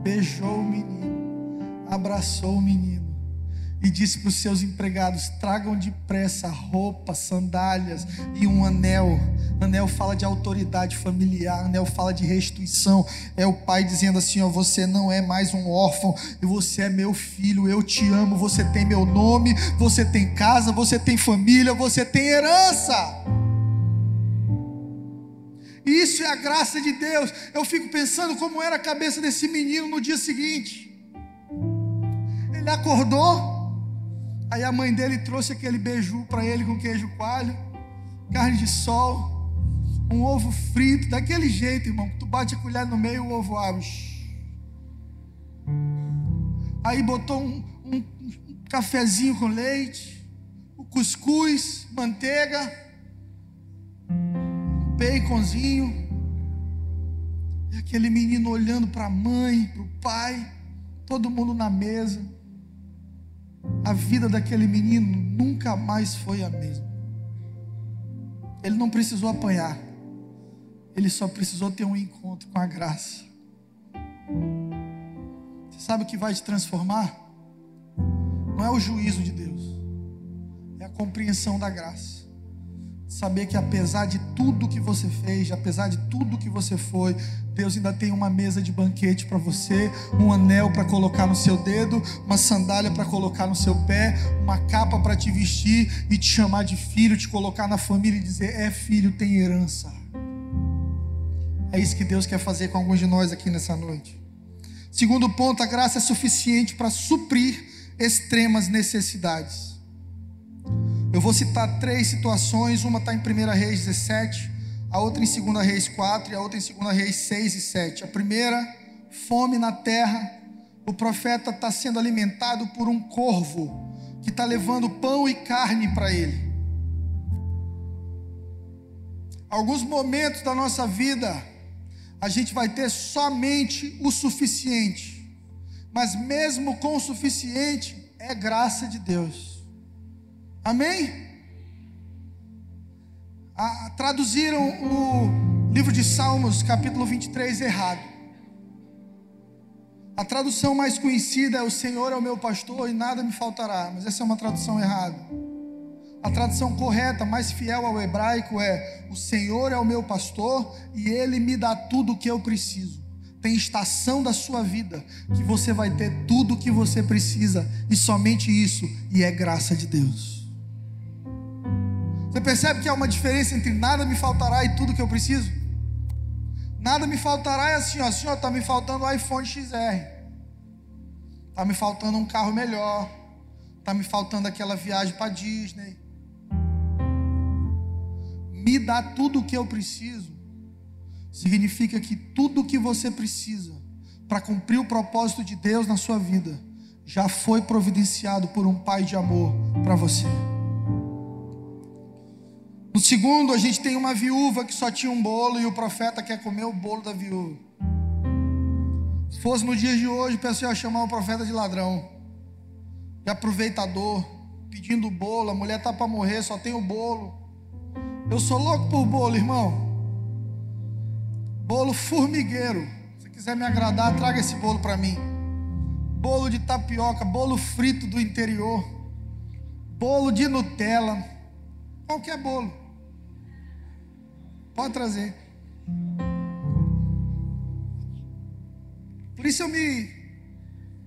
beijou 0.04 0.60
o 0.60 0.63
menino, 0.63 1.60
abraçou 1.89 2.58
o 2.58 2.62
menino 2.62 3.04
e 3.82 3.89
disse 3.89 4.19
para 4.19 4.30
os 4.30 4.36
seus 4.36 4.62
empregados: 4.62 5.30
tragam 5.39 5.75
depressa 5.75 6.47
roupas, 6.47 7.17
sandálias 7.17 8.06
e 8.36 8.45
um 8.45 8.63
anel. 8.63 9.19
Anel 9.60 9.88
fala 9.88 10.15
de 10.15 10.23
autoridade 10.23 10.95
familiar, 10.95 11.65
anel 11.65 11.88
fala 11.88 12.13
de 12.13 12.23
restituição. 12.23 13.04
É 13.36 13.47
o 13.47 13.54
pai 13.54 13.84
dizendo 13.84 14.19
assim: 14.19 14.41
ó, 14.41 14.47
você 14.47 14.86
não 14.86 15.12
é 15.12 15.19
mais 15.19 15.51
um 15.51 15.67
órfão, 15.67 16.13
você 16.43 16.84
é 16.84 16.89
meu 16.89 17.15
filho, 17.15 17.67
eu 17.67 17.82
te 17.82 18.08
amo, 18.10 18.38
você 18.38 18.63
tem 18.63 18.86
meu 18.86 19.08
nome, 19.08 19.56
você 19.80 20.06
tem 20.06 20.36
casa, 20.36 20.71
você 20.71 20.99
tem 20.99 21.17
família, 21.17 21.73
você 21.73 22.06
tem 22.06 22.28
herança. 22.28 23.43
Isso 25.86 26.24
é 26.24 26.28
a 26.28 26.36
graça 26.36 26.82
de 26.82 26.93
Deus. 26.93 27.32
Eu 27.54 27.63
fico 27.63 27.89
pensando 27.89 28.36
como 28.38 28.62
era 28.62 28.76
a 28.78 28.80
cabeça 28.80 29.21
desse 29.21 29.48
menino 29.48 29.88
no 29.88 30.02
dia 30.02 30.17
seguinte. 30.17 30.91
Ele 32.54 32.69
acordou, 32.69 33.56
Aí 34.52 34.63
a 34.63 34.71
mãe 34.71 34.93
dele 34.93 35.17
trouxe 35.17 35.54
aquele 35.54 35.78
beiju 35.78 36.26
para 36.30 36.45
ele 36.45 36.63
com 36.63 36.78
queijo 36.78 37.10
coalho, 37.17 37.56
carne 38.32 38.58
de 38.58 38.67
sol, 38.67 39.52
um 40.12 40.24
ovo 40.24 40.52
frito, 40.52 41.10
daquele 41.10 41.50
jeito, 41.50 41.89
irmão. 41.89 42.10
Tu 42.19 42.26
bate 42.26 42.56
a 42.56 42.58
colher 42.60 42.86
no 42.86 42.98
meio, 42.98 43.26
o 43.26 43.34
ovo 43.34 43.58
abre. 43.58 43.86
Aí 46.84 47.02
botou 47.02 47.41
um, 47.41 47.63
um, 47.84 47.98
um 47.98 48.63
cafezinho 48.69 49.36
com 49.36 49.48
leite, 49.48 50.24
o 50.78 50.86
cuscuz, 50.86 51.88
manteiga, 51.91 52.71
baconzinho. 54.97 56.05
E 57.71 57.77
aquele 57.77 58.10
menino 58.10 58.49
olhando 58.49 58.88
para 58.88 59.05
a 59.05 59.10
mãe, 59.10 59.65
para 59.67 59.81
o 59.81 59.88
pai, 60.01 60.51
todo 61.05 61.29
mundo 61.29 61.53
na 61.53 61.69
mesa 61.69 62.36
a 63.84 63.93
vida 63.93 64.27
daquele 64.27 64.67
menino 64.67 65.15
nunca 65.15 65.75
mais 65.75 66.15
foi 66.15 66.43
a 66.43 66.49
mesma. 66.49 66.86
Ele 68.63 68.75
não 68.75 68.89
precisou 68.89 69.29
apanhar, 69.29 69.77
ele 70.95 71.10
só 71.10 71.27
precisou 71.27 71.71
ter 71.71 71.86
um 71.86 71.95
encontro 71.95 72.47
com 72.49 72.60
a 72.60 72.65
graça. 72.65 73.23
Você 75.69 75.79
sabe 75.79 76.03
o 76.03 76.08
que 76.08 76.17
vai 76.17 76.34
te 76.34 76.41
transformar? 76.41 77.15
Não 78.58 78.65
é 78.65 78.71
o 78.71 78.79
juízo 78.79 79.21
de 79.21 79.31
Deus, 79.31 79.62
é 80.79 80.86
a 80.86 80.89
compreensão 80.89 81.60
da 81.60 81.69
graça. 81.69 82.14
Saber 83.15 83.45
que 83.45 83.56
apesar 83.56 84.08
de 84.08 84.19
tudo 84.36 84.67
que 84.67 84.78
você 84.78 85.08
fez, 85.08 85.49
apesar 85.49 85.88
de 85.88 85.95
tudo 86.10 86.38
que 86.38 86.49
você 86.49 86.75
foi, 86.75 87.15
Deus 87.54 87.78
ainda 87.78 87.93
tem 87.93 88.12
uma 88.12 88.30
mesa 88.30 88.62
de 88.62 88.73
banquete 88.73 89.25
para 89.25 89.38
você, 89.38 89.89
um 90.19 90.34
anel 90.34 90.69
para 90.73 90.84
colocar 90.84 91.25
no 91.25 91.34
seu 91.34 91.56
dedo, 91.56 92.04
uma 92.25 92.38
sandália 92.38 92.91
para 92.91 93.06
colocar 93.06 93.47
no 93.47 93.56
seu 93.56 93.73
pé, 93.86 94.17
uma 94.41 94.58
capa 94.65 94.99
para 94.99 95.15
te 95.15 95.32
vestir 95.32 96.06
e 96.10 96.17
te 96.17 96.28
chamar 96.28 96.63
de 96.63 96.75
filho, 96.75 97.15
te 97.15 97.30
colocar 97.30 97.69
na 97.69 97.78
família 97.78 98.19
e 98.19 98.21
dizer: 98.21 98.54
é 98.54 98.69
filho, 98.69 99.13
tem 99.13 99.38
herança. 99.38 99.89
É 101.71 101.80
isso 101.80 101.95
que 101.95 102.04
Deus 102.04 102.25
quer 102.25 102.38
fazer 102.38 102.67
com 102.67 102.80
alguns 102.80 102.99
de 102.99 103.06
nós 103.06 103.32
aqui 103.32 103.49
nessa 103.49 103.78
noite. 103.78 104.21
Segundo 104.91 105.30
ponto, 105.30 105.63
a 105.63 105.65
graça 105.65 105.99
é 105.99 106.01
suficiente 106.01 106.75
para 106.75 106.89
suprir 106.89 107.63
extremas 107.97 108.67
necessidades. 108.67 109.74
Eu 111.15 111.21
vou 111.21 111.34
citar 111.34 111.80
três 111.80 112.08
situações, 112.08 112.84
uma 112.84 112.99
está 112.99 113.13
em 113.13 113.19
1 113.19 113.21
Reis 113.51 113.86
17, 113.86 114.51
a 114.91 114.99
outra 114.99 115.23
em 115.23 115.25
2 115.25 115.65
Reis 115.65 115.88
4 115.88 116.30
e 116.30 116.36
a 116.36 116.41
outra 116.41 116.60
em 116.60 116.62
2 116.62 116.93
Reis 116.93 117.15
6 117.15 117.56
e 117.56 117.62
7. 117.62 118.04
A 118.04 118.08
primeira, 118.08 118.62
fome 119.10 119.58
na 119.58 119.71
terra, 119.71 120.30
o 120.86 120.93
profeta 120.93 121.51
está 121.51 121.71
sendo 121.71 121.99
alimentado 121.99 122.67
por 122.67 122.89
um 122.89 122.99
corvo 122.99 123.97
que 124.23 124.30
está 124.30 124.43
levando 124.43 124.89
pão 124.89 125.25
e 125.25 125.34
carne 125.34 125.88
para 125.95 126.12
ele. 126.12 126.54
Alguns 129.49 129.84
momentos 129.84 130.41
da 130.41 130.54
nossa 130.54 130.86
vida, 130.86 131.41
a 132.19 132.28
gente 132.28 132.54
vai 132.54 132.67
ter 132.67 132.91
somente 132.91 133.97
o 134.01 134.12
suficiente, 134.12 135.34
mas 135.93 136.13
mesmo 136.13 136.75
com 136.75 136.97
o 136.97 136.99
suficiente, 136.99 138.12
é 138.19 138.36
graça 138.36 138.86
de 138.86 138.99
Deus. 138.99 139.55
Amém? 140.65 141.13
Ah, 143.56 143.91
traduziram 143.95 144.67
o 144.82 145.71
livro 145.71 145.91
de 145.91 146.04
Salmos, 146.04 146.63
capítulo 146.63 147.06
23, 147.06 147.62
errado. 147.62 147.99
A 150.17 150.25
tradução 150.25 150.73
mais 150.73 150.97
conhecida 150.97 151.60
é: 151.60 151.62
O 151.62 151.69
Senhor 151.69 152.12
é 152.12 152.15
o 152.15 152.21
meu 152.21 152.36
pastor 152.36 152.89
e 152.89 152.93
nada 152.93 153.21
me 153.21 153.32
faltará. 153.32 153.91
Mas 153.93 154.08
essa 154.08 154.23
é 154.23 154.25
uma 154.25 154.36
tradução 154.36 154.80
errada. 154.80 155.15
A 156.23 156.32
tradução 156.32 156.75
correta, 156.75 157.23
mais 157.23 157.51
fiel 157.51 157.86
ao 157.86 158.01
hebraico, 158.01 158.60
é: 158.60 159.06
O 159.12 159.15
Senhor 159.15 159.71
é 159.71 159.78
o 159.78 159.86
meu 159.86 160.01
pastor 160.01 160.75
e 160.95 161.10
ele 161.10 161.39
me 161.39 161.56
dá 161.56 161.75
tudo 161.75 162.13
o 162.13 162.17
que 162.17 162.32
eu 162.32 162.39
preciso. 162.39 163.06
Tem 163.39 163.54
estação 163.54 164.23
da 164.23 164.34
sua 164.34 164.63
vida 164.63 165.06
que 165.36 165.43
você 165.43 165.71
vai 165.71 165.91
ter 165.91 166.25
tudo 166.25 166.56
o 166.56 166.58
que 166.58 166.71
você 166.71 167.04
precisa 167.04 167.69
e 167.88 167.95
somente 167.95 168.49
isso, 168.49 168.89
e 169.12 169.21
é 169.21 169.30
graça 169.30 169.75
de 169.75 169.86
Deus. 169.86 170.35
Você 172.36 172.41
percebe 172.41 172.82
que 172.82 172.89
há 172.89 172.93
uma 172.93 173.08
diferença 173.08 173.56
entre 173.56 173.71
nada 173.71 174.06
me 174.06 174.13
faltará 174.13 174.65
e 174.65 174.76
tudo 174.76 174.93
que 174.93 175.02
eu 175.02 175.08
preciso? 175.08 175.50
Nada 176.78 177.08
me 177.08 177.17
faltará 177.17 177.69
é 177.69 177.76
assim, 177.76 178.02
ó, 178.02 178.08
assim, 178.08 178.28
ó, 178.28 178.34
está 178.34 178.52
me 178.52 178.60
faltando 178.60 179.06
o 179.06 179.10
iPhone 179.10 179.45
XR. 179.45 180.04
Está 181.50 181.63
me 181.63 181.74
faltando 181.74 182.17
um 182.17 182.26
carro 182.26 182.52
melhor. 182.52 183.10
Está 183.80 183.93
me 183.93 184.04
faltando 184.04 184.50
aquela 184.50 184.76
viagem 184.76 185.13
para 185.13 185.32
Disney. 185.32 185.95
Me 188.52 188.80
dá 188.80 189.02
tudo 189.02 189.39
o 189.39 189.43
que 189.45 189.56
eu 189.56 189.65
preciso. 189.65 190.36
Significa 191.32 192.02
que 192.02 192.17
tudo 192.17 192.62
o 192.62 192.65
que 192.65 192.78
você 192.78 193.10
precisa 193.10 193.74
para 194.28 194.41
cumprir 194.41 194.78
o 194.78 194.86
propósito 194.86 195.41
de 195.41 195.56
Deus 195.56 195.88
na 195.88 195.95
sua 195.95 196.19
vida 196.19 196.60
já 197.06 197.30
foi 197.30 197.62
providenciado 197.62 198.50
por 198.50 198.67
um 198.67 198.76
Pai 198.76 199.04
de 199.04 199.15
amor 199.15 199.54
para 199.86 199.95
você. 199.95 200.28
No 202.95 203.01
segundo, 203.01 203.51
a 203.51 203.58
gente 203.58 203.81
tem 203.81 203.97
uma 203.97 204.13
viúva 204.13 204.63
que 204.63 204.73
só 204.73 204.89
tinha 204.89 205.12
um 205.12 205.21
bolo 205.21 205.60
e 205.60 205.65
o 205.65 205.71
profeta 205.73 206.23
quer 206.23 206.41
comer 206.41 206.63
o 206.63 206.71
bolo 206.71 207.01
da 207.01 207.12
viúva. 207.12 207.58
fosse 209.41 209.65
no 209.65 209.75
dia 209.75 209.97
de 209.97 210.08
hoje, 210.08 210.38
o 210.38 210.39
pessoal 210.39 210.71
ia 210.71 210.75
chamar 210.75 211.03
o 211.03 211.08
profeta 211.10 211.45
de 211.45 211.51
ladrão, 211.51 212.08
de 213.21 213.29
aproveitador, 213.29 214.23
pedindo 214.69 215.12
bolo. 215.12 215.49
A 215.49 215.53
mulher 215.53 215.84
tá 215.84 215.91
para 215.91 216.08
morrer, 216.08 216.41
só 216.41 216.58
tem 216.58 216.73
o 216.73 216.79
bolo. 216.79 217.34
Eu 218.31 218.39
sou 218.39 218.58
louco 218.58 218.88
por 218.89 219.05
bolo, 219.05 219.36
irmão. 219.36 219.73
Bolo 221.65 221.91
formigueiro. 221.91 222.88
Se 223.19 223.29
quiser 223.29 223.58
me 223.58 223.65
agradar, 223.65 224.15
traga 224.15 224.39
esse 224.39 224.55
bolo 224.55 224.79
para 224.79 224.95
mim. 224.95 225.17
Bolo 226.21 226.49
de 226.49 226.60
tapioca, 226.60 227.25
bolo 227.25 227.58
frito 227.58 228.08
do 228.08 228.21
interior, 228.21 228.86
bolo 229.99 230.31
de 230.31 230.47
Nutella, 230.47 231.21
qualquer 232.08 232.38
bolo. 232.38 232.85
Pode 234.75 234.93
trazer. 234.93 235.33
Por 239.35 239.45
isso 239.45 239.63
eu 239.63 239.69
me 239.69 240.13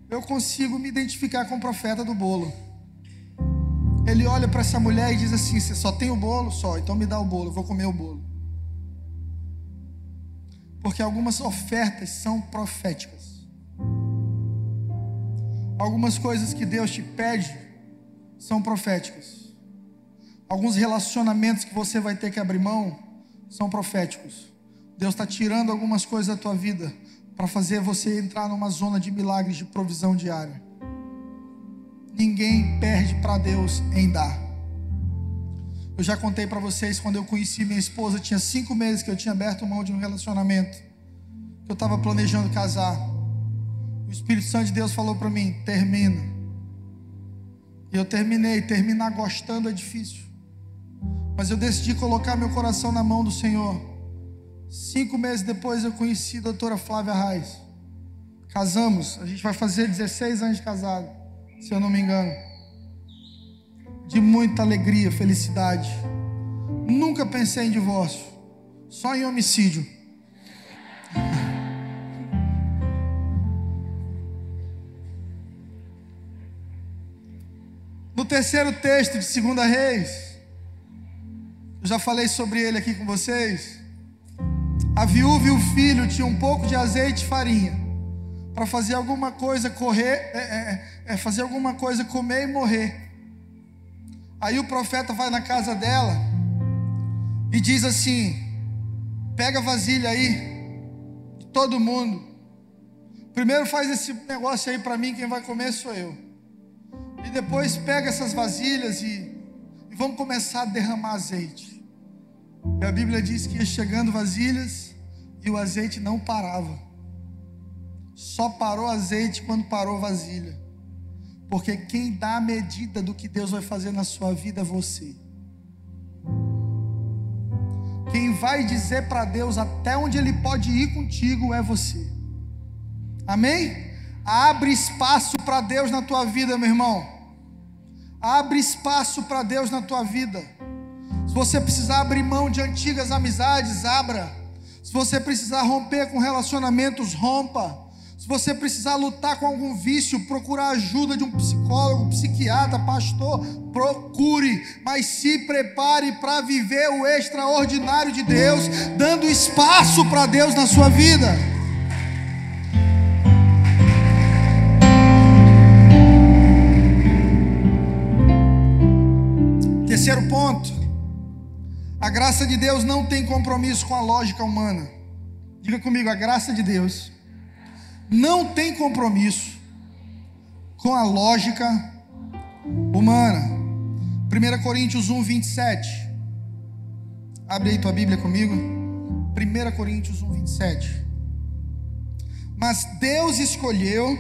eu 0.09 0.23
consigo 0.23 0.79
me 0.79 0.89
identificar 0.89 1.45
com 1.45 1.57
o 1.57 1.61
profeta 1.61 2.03
do 2.03 2.15
bolo. 2.15 2.51
Ele 4.07 4.27
olha 4.27 4.49
para 4.49 4.63
essa 4.63 4.81
mulher 4.81 5.13
e 5.13 5.17
diz 5.17 5.35
assim: 5.35 5.61
"Você 5.61 5.75
só 5.75 5.93
tem 5.93 6.11
o 6.11 6.17
bolo, 6.17 6.51
só. 6.51 6.79
Então 6.79 6.95
me 6.95 7.05
dá 7.05 7.21
o 7.21 7.27
bolo, 7.27 7.51
eu 7.51 7.53
vou 7.53 7.65
comer 7.65 7.85
o 7.85 7.93
bolo." 7.93 8.25
Porque 10.81 11.03
algumas 11.03 11.39
ofertas 11.41 12.09
são 12.09 12.41
proféticas. 12.41 13.47
Algumas 15.79 16.17
coisas 16.17 16.55
que 16.55 16.65
Deus 16.65 16.91
te 16.91 17.03
pede 17.03 17.55
são 18.39 18.63
proféticas. 18.63 19.53
Alguns 20.49 20.77
relacionamentos 20.77 21.65
que 21.65 21.75
você 21.75 22.01
vai 22.01 22.17
ter 22.17 22.31
que 22.31 22.41
abrir 22.41 22.59
mão 22.59 23.08
são 23.49 23.71
proféticos. 23.71 24.53
Deus 24.97 25.15
está 25.15 25.27
tirando 25.27 25.71
algumas 25.71 26.05
coisas 26.05 26.27
da 26.27 26.37
tua 26.41 26.55
vida 26.55 26.93
para 27.37 27.47
fazer 27.47 27.81
você 27.81 28.19
entrar 28.19 28.49
numa 28.49 28.69
zona 28.69 28.99
de 28.99 29.11
milagres 29.11 29.57
de 29.57 29.65
provisão 29.65 30.17
diária. 30.17 30.61
Ninguém 32.13 32.81
perde 32.81 33.15
para 33.17 33.39
Deus 33.39 33.81
em 33.95 34.11
dar. 34.11 34.37
Eu 35.97 36.03
já 36.05 36.17
contei 36.17 36.47
para 36.47 36.61
vocês 36.61 36.99
quando 36.99 37.17
eu 37.17 37.25
conheci 37.25 37.65
minha 37.65 37.79
esposa, 37.79 38.19
tinha 38.19 38.39
cinco 38.39 38.75
meses 38.75 39.03
que 39.03 39.11
eu 39.11 39.17
tinha 39.17 39.33
aberto 39.33 39.67
mão 39.67 39.85
de 39.85 39.93
um 39.93 39.99
relacionamento, 39.99 40.79
que 41.65 41.71
eu 41.71 41.75
estava 41.75 41.97
planejando 41.99 42.51
casar. 42.51 42.97
O 44.07 44.11
Espírito 44.11 44.47
Santo 44.47 44.67
de 44.67 44.73
Deus 44.73 44.93
falou 44.93 45.15
para 45.15 45.29
mim: 45.29 45.55
termina. 45.65 46.23
E 47.93 47.97
eu 47.97 48.05
terminei. 48.05 48.63
Terminar 48.63 49.11
gostando 49.11 49.69
é 49.69 49.73
difícil, 49.73 50.25
mas 51.39 51.51
eu 51.51 51.57
decidi 51.57 51.95
colocar 51.95 52.35
meu 52.35 52.51
coração 52.51 52.91
na 52.91 53.05
mão 53.05 53.23
do 53.23 53.31
Senhor. 53.31 53.81
Cinco 54.69 55.17
meses 55.17 55.43
depois 55.43 55.85
eu 55.85 55.93
conheci 55.93 56.39
a 56.39 56.41
doutora 56.41 56.77
Flávia 56.77 57.15
Reis. 57.15 57.57
Casamos, 58.49 59.21
a 59.23 59.25
gente 59.25 59.41
vai 59.41 59.53
fazer 59.53 59.87
16 59.87 60.43
anos 60.43 60.57
de 60.57 60.65
casado, 60.65 61.09
se 61.61 61.73
eu 61.73 61.79
não 61.79 61.89
me 61.89 62.01
engano. 62.01 62.33
De 64.09 64.21
muita 64.21 64.63
alegria, 64.63 65.13
felicidade. 65.13 65.89
Nunca 66.89 67.25
pensei 67.25 67.69
em 67.69 67.71
divórcio, 67.71 68.25
só 68.89 69.15
em 69.15 69.25
homicídio. 69.25 69.87
No 78.17 78.25
terceiro 78.25 78.73
texto 78.73 79.21
de 79.21 79.25
Segunda 79.25 79.65
Reis, 79.65 80.28
eu 81.81 81.87
já 81.87 81.99
falei 81.99 82.29
sobre 82.29 82.61
ele 82.61 82.79
aqui 82.79 82.95
com 82.95 83.07
vocês. 83.07 83.79
A 84.97 85.05
viúva 85.05 85.47
e 85.47 85.51
o 85.51 85.61
filho 85.75 86.09
tinham 86.09 86.29
um 86.29 86.39
pouco 86.39 86.67
de 86.67 86.75
azeite 86.75 87.25
e 87.25 87.29
farinha 87.29 87.73
para 88.53 88.67
fazer 88.67 88.95
alguma 88.95 89.31
coisa 89.31 89.71
correr, 89.71 90.33
é, 90.35 90.39
é, 90.39 91.13
é, 91.15 91.17
fazer 91.17 91.43
alguma 91.43 91.75
coisa 91.75 92.05
comer 92.05 92.49
e 92.49 92.53
morrer. 92.53 93.09
Aí 94.41 94.59
o 94.59 94.65
profeta 94.65 95.13
vai 95.13 95.31
na 95.31 95.41
casa 95.41 95.77
dela 95.77 96.17
e 97.53 97.61
diz 97.61 97.85
assim: 97.85 98.37
pega 99.37 99.61
a 99.61 99.63
vasilha 99.63 100.09
aí 100.09 100.83
todo 101.53 101.79
mundo. 101.79 102.27
Primeiro 103.33 103.67
faz 103.67 103.89
esse 103.89 104.13
negócio 104.13 104.73
aí 104.73 104.81
para 104.81 104.99
mim, 104.99 105.15
quem 105.15 105.29
vai 105.29 105.41
comer 105.43 105.73
sou 105.73 105.95
eu. 105.95 106.17
E 107.25 107.31
depois 107.31 107.77
pega 107.77 108.09
essas 108.09 108.33
vasilhas 108.33 109.01
e, 109.03 109.38
vamos 109.99 110.17
começar 110.17 110.63
a 110.63 110.65
derramar 110.65 111.15
azeite. 111.15 111.85
E 112.81 112.85
a 112.85 112.93
Bíblia 112.93 113.21
diz 113.21 113.49
que 113.49 113.57
ia 113.57 113.67
chegando 113.67 114.13
vasilhas 114.13 114.95
e 115.45 115.51
o 115.51 115.57
azeite 115.57 115.99
não 115.99 116.21
parava. 116.21 116.79
Só 118.15 118.49
parou 118.49 118.87
azeite 118.87 119.43
quando 119.43 119.65
parou 119.65 120.01
vasilha. 120.01 120.57
Porque 121.51 121.77
quem 121.77 122.13
dá 122.13 122.37
a 122.37 122.41
medida 122.41 123.03
do 123.03 123.13
que 123.13 123.27
Deus 123.27 123.51
vai 123.51 123.63
fazer 123.63 123.91
na 123.91 124.05
sua 124.05 124.33
vida 124.33 124.61
é 124.61 124.65
você. 124.65 125.17
Quem 128.13 128.33
vai 128.35 128.65
dizer 128.65 129.09
para 129.09 129.25
Deus 129.25 129.59
até 129.59 129.97
onde 129.97 130.17
Ele 130.17 130.33
pode 130.33 130.71
ir 130.71 130.95
contigo 130.95 131.53
é 131.53 131.61
você. 131.61 132.07
Amém? 133.27 133.89
Abre 134.25 134.71
espaço 134.71 135.37
para 135.45 135.61
Deus 135.61 135.91
na 135.91 136.03
tua 136.03 136.25
vida, 136.25 136.57
meu 136.57 136.69
irmão. 136.69 137.18
Abre 138.21 138.59
espaço 138.59 139.23
para 139.23 139.45
Deus 139.45 139.71
na 139.71 139.81
tua 139.81 140.03
vida. 140.03 140.45
Se 141.29 141.35
você 141.35 141.61
precisar 141.61 142.01
abrir 142.01 142.23
mão 142.23 142.51
de 142.51 142.61
antigas 142.61 143.13
amizades, 143.13 143.85
abra. 143.85 144.33
Se 144.83 144.93
você 144.93 145.21
precisar 145.21 145.63
romper 145.63 146.11
com 146.11 146.19
relacionamentos, 146.19 147.15
rompa. 147.15 147.87
Se 148.19 148.27
você 148.27 148.53
precisar 148.53 148.97
lutar 148.97 149.39
com 149.39 149.47
algum 149.47 149.77
vício, 149.77 150.27
procurar 150.27 150.71
ajuda 150.71 151.17
de 151.17 151.23
um 151.23 151.31
psicólogo, 151.31 152.11
psiquiatra, 152.11 152.81
pastor, 152.81 153.47
procure, 153.73 154.67
mas 154.85 155.07
se 155.07 155.39
prepare 155.47 156.13
para 156.13 156.41
viver 156.41 156.89
o 156.89 157.07
extraordinário 157.07 158.11
de 158.11 158.25
Deus, 158.25 158.65
dando 158.97 159.31
espaço 159.31 160.05
para 160.07 160.27
Deus 160.27 160.55
na 160.57 160.67
sua 160.67 160.89
vida. 160.89 161.58
Terceiro 170.09 170.31
ponto. 170.31 170.73
A 172.01 172.09
graça 172.09 172.47
de 172.47 172.57
Deus 172.57 172.83
não 172.83 173.05
tem 173.05 173.27
compromisso 173.27 173.85
com 173.85 173.95
a 173.95 174.01
lógica 174.01 174.43
humana. 174.43 174.89
Diga 175.61 175.79
comigo, 175.81 176.09
a 176.09 176.15
graça 176.15 176.51
de 176.55 176.63
Deus 176.63 177.13
não 178.09 178.55
tem 178.55 178.75
compromisso 178.75 179.59
com 180.79 180.95
a 180.95 181.03
lógica 181.03 181.69
humana. 182.65 183.51
1 184.33 184.63
Coríntios 184.63 185.11
1, 185.11 185.23
27. 185.23 186.09
Abre 187.47 187.73
aí 187.73 187.79
tua 187.79 187.93
Bíblia 187.93 188.17
comigo. 188.17 188.55
1 188.55 189.77
Coríntios 189.77 190.23
1, 190.23 190.33
27. 190.33 191.07
Mas 192.57 192.83
Deus 192.99 193.39
escolheu 193.39 194.19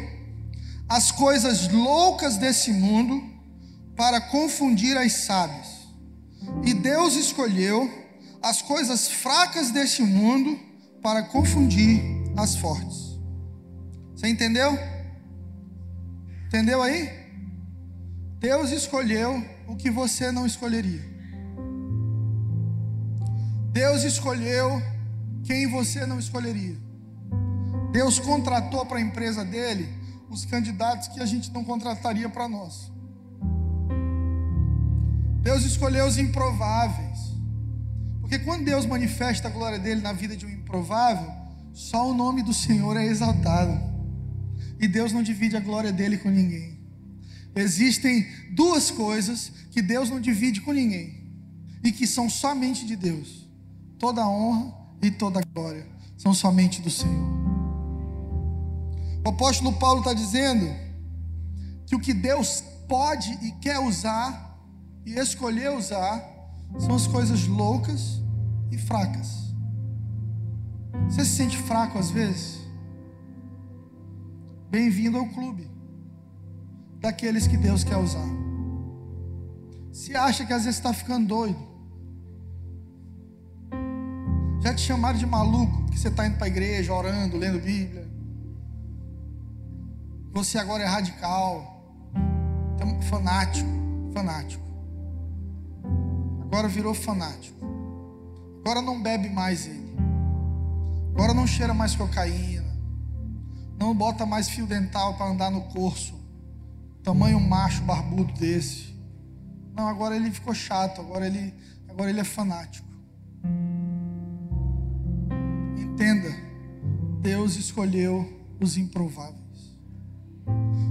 as 0.87 1.11
coisas 1.11 1.66
loucas 1.72 2.37
desse 2.37 2.74
mundo 2.74 3.24
para 3.96 4.20
confundir 4.20 4.94
as 4.98 5.12
sábias. 5.24 5.78
E 6.64 6.74
Deus 6.74 7.14
escolheu 7.14 7.90
as 8.42 8.62
coisas 8.62 9.09
fracas 9.09 9.70
deste 9.70 10.03
mundo 10.03 10.59
para 11.03 11.22
confundir 11.22 12.03
as 12.37 12.57
fortes. 12.57 13.18
Você 14.14 14.29
entendeu? 14.29 14.79
Entendeu 16.46 16.83
aí? 16.83 17.11
Deus 18.38 18.70
escolheu 18.70 19.44
o 19.66 19.77
que 19.77 19.90
você 19.90 20.31
não 20.31 20.46
escolheria. 20.46 21.05
Deus 23.72 24.03
escolheu 24.03 24.83
quem 25.44 25.68
você 25.68 26.07
não 26.07 26.18
escolheria. 26.18 26.77
Deus 27.92 28.18
contratou 28.18 28.85
para 28.87 28.98
a 28.98 29.01
empresa 29.01 29.44
dele 29.44 29.88
os 30.31 30.44
candidatos 30.44 31.09
que 31.09 31.20
a 31.20 31.27
gente 31.27 31.51
não 31.53 31.64
contrataria 31.64 32.28
para 32.28 32.49
nós. 32.49 32.91
Deus 35.49 35.64
escolheu 35.64 36.07
os 36.07 36.18
improváveis. 36.18 37.18
Porque 38.20 38.38
quando 38.38 38.66
Deus 38.66 38.84
manifesta 38.84 39.49
a 39.49 39.51
glória 39.51 39.78
dele 39.78 40.03
na 40.03 40.12
vida 40.12 40.36
de 40.36 40.44
um 40.44 40.51
improvável, 40.51 41.32
só 41.72 42.11
o 42.11 42.12
nome 42.12 42.42
do 42.42 42.53
Senhor 42.53 42.94
é 42.99 43.07
exaltado. 43.07 43.80
E 44.78 44.86
Deus 44.86 45.11
não 45.11 45.22
divide 45.22 45.57
a 45.57 45.61
glória 45.61 45.90
dele 45.90 46.18
com 46.18 46.28
ninguém. 46.28 46.78
Existem 47.57 48.26
duas 48.51 48.90
coisas 48.90 49.51
que 49.70 49.80
Deus 49.80 50.11
não 50.11 50.20
divide 50.20 50.61
com 50.61 50.70
ninguém 50.70 51.32
e 51.82 51.92
que 51.92 52.07
são 52.07 52.28
somente 52.28 52.84
de 52.84 52.94
Deus. 52.94 53.49
Toda 53.99 54.20
a 54.20 54.28
honra 54.28 54.74
e 55.01 55.11
toda 55.11 55.40
a 55.40 55.42
glória 55.55 55.86
são 56.18 56.34
somente 56.34 56.82
do 56.82 56.90
Senhor. 56.90 57.26
O 59.24 59.30
apóstolo 59.30 59.72
Paulo 59.78 60.01
está 60.01 60.12
dizendo 60.12 60.68
que 61.86 61.96
o 61.96 62.01
que 62.01 62.12
Deus 62.12 62.62
pode 62.86 63.32
e 63.40 63.53
quer 63.53 63.78
usar 63.78 64.47
e 65.09 65.18
escolher 65.18 65.70
usar 65.70 66.22
são 66.78 66.94
as 66.94 67.06
coisas 67.06 67.46
loucas 67.46 68.22
e 68.70 68.78
fracas. 68.78 69.54
Você 71.09 71.24
se 71.24 71.36
sente 71.36 71.56
fraco 71.56 71.98
às 71.98 72.11
vezes? 72.11 72.59
bem-vindo 74.70 75.16
ao 75.16 75.26
clube 75.26 75.68
daqueles 77.00 77.46
que 77.46 77.56
Deus 77.56 77.84
quer 77.84 77.96
usar. 77.96 78.28
Se 79.92 80.14
acha 80.14 80.44
que 80.44 80.52
às 80.52 80.64
vezes 80.64 80.78
está 80.78 80.92
ficando 80.92 81.26
doido, 81.26 81.59
já 84.61 84.74
te 84.74 84.82
chamaram 84.82 85.18
de 85.18 85.26
maluco, 85.26 85.82
porque 85.84 85.96
você 85.96 86.09
está 86.09 86.26
indo 86.26 86.36
para 86.36 86.46
a 86.46 86.48
igreja, 86.48 86.92
orando, 86.92 87.36
lendo 87.36 87.59
Bíblia. 87.59 88.06
Você 90.32 90.59
agora 90.59 90.82
é 90.82 90.86
radical, 90.86 91.82
fanático, 93.09 93.70
fanático. 94.12 94.68
Agora 96.51 96.66
virou 96.66 96.94
fanático. 96.94 97.59
Agora 98.64 98.80
não 98.80 99.03
bebe 99.03 99.28
mais 99.28 99.66
ele. 99.66 99.94
Agora 101.14 101.34
não 101.34 101.46
cheira 101.46 101.74
mais 101.74 101.94
cocaína. 101.94 102.66
Não 103.78 103.94
bota 103.94 104.24
mais 104.24 104.49
fio 104.49 104.66
dental 104.66 105.14
para 105.16 105.30
andar 105.30 105.51
no 105.51 105.62
curso. 105.62 106.18
Tamanho 107.03 107.38
macho 107.38 107.82
barbudo 107.82 108.32
desse. 108.32 108.96
Não, 109.76 109.86
agora 109.86 110.16
ele 110.16 110.30
ficou 110.30 110.55
chato, 110.55 111.01
agora 111.01 111.26
ele, 111.26 111.55
agora 111.88 112.11
ele 112.11 112.20
é 112.20 112.24
fanático. 112.24 112.88
Entenda, 115.76 116.34
Deus 117.20 117.57
escolheu 117.57 118.26
os 118.61 118.76
improváveis. 118.76 119.76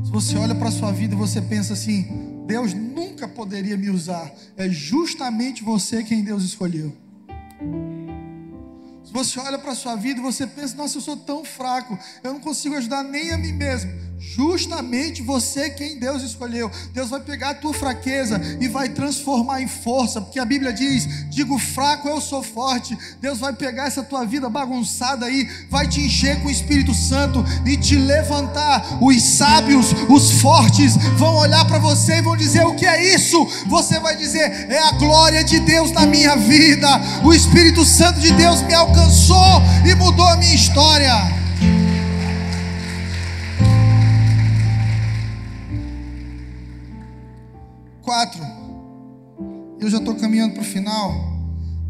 Se 0.05 0.11
você 0.11 0.37
olha 0.37 0.55
para 0.55 0.69
a 0.69 0.71
sua 0.71 0.91
vida 0.91 1.15
e 1.15 1.17
você 1.17 1.41
pensa 1.41 1.73
assim, 1.73 2.36
Deus 2.47 2.73
nunca 2.73 3.27
poderia 3.27 3.75
me 3.75 3.89
usar, 3.89 4.33
é 4.55 4.69
justamente 4.69 5.63
você 5.63 6.01
quem 6.01 6.23
Deus 6.23 6.43
escolheu. 6.43 6.95
Se 9.03 9.11
você 9.11 9.37
olha 9.39 9.59
para 9.59 9.73
a 9.73 9.75
sua 9.75 9.95
vida 9.97 10.21
você 10.21 10.47
pensa, 10.47 10.75
nossa, 10.77 10.97
eu 10.97 11.01
sou 11.01 11.17
tão 11.17 11.43
fraco, 11.43 11.99
eu 12.23 12.31
não 12.33 12.39
consigo 12.39 12.75
ajudar 12.75 13.03
nem 13.03 13.31
a 13.31 13.37
mim 13.37 13.51
mesmo. 13.51 13.91
Justamente 14.19 15.21
você 15.21 15.69
quem 15.69 15.99
Deus 15.99 16.23
escolheu. 16.23 16.71
Deus 16.93 17.09
vai 17.09 17.19
pegar 17.19 17.51
a 17.51 17.53
tua 17.53 17.73
fraqueza 17.73 18.41
e 18.59 18.67
vai 18.67 18.89
transformar 18.89 19.61
em 19.61 19.67
força, 19.67 20.19
porque 20.19 20.39
a 20.39 20.45
Bíblia 20.45 20.73
diz: 20.73 21.29
digo 21.29 21.57
fraco, 21.59 22.07
eu 22.07 22.19
sou 22.19 22.41
forte. 22.41 22.97
Deus 23.21 23.39
vai 23.39 23.53
pegar 23.53 23.85
essa 23.85 24.01
tua 24.01 24.25
vida 24.25 24.49
bagunçada 24.49 25.25
aí, 25.25 25.47
vai 25.69 25.87
te 25.87 26.01
encher 26.01 26.41
com 26.41 26.47
o 26.47 26.51
Espírito 26.51 26.93
Santo 26.93 27.43
e 27.65 27.77
te 27.77 27.95
levantar. 27.95 28.97
Os 29.01 29.21
sábios, 29.21 29.87
os 30.09 30.41
fortes 30.41 30.95
vão 31.15 31.35
olhar 31.35 31.65
para 31.65 31.77
você 31.77 32.17
e 32.17 32.21
vão 32.21 32.35
dizer: 32.35 32.65
o 32.65 32.75
que 32.75 32.85
é 32.85 33.13
isso? 33.13 33.45
Você 33.67 33.99
vai 33.99 34.15
dizer: 34.15 34.67
é 34.69 34.79
a 34.79 34.91
glória 34.93 35.43
de 35.43 35.59
Deus 35.59 35.91
na 35.91 36.05
minha 36.05 36.35
vida. 36.35 36.87
O 37.23 37.33
Espírito 37.33 37.85
Santo 37.85 38.19
de 38.19 38.31
Deus 38.33 38.61
me 38.63 38.73
alcançou 38.73 39.61
e 39.85 39.93
mudou 39.93 40.27
a 40.27 40.37
minha 40.37 40.55
história. 40.55 41.46
Quatro. 48.07 48.41
Eu 49.81 49.89
já 49.89 49.97
estou 49.97 50.15
caminhando 50.15 50.53
para 50.53 50.61
o 50.61 50.65
final. 50.65 51.11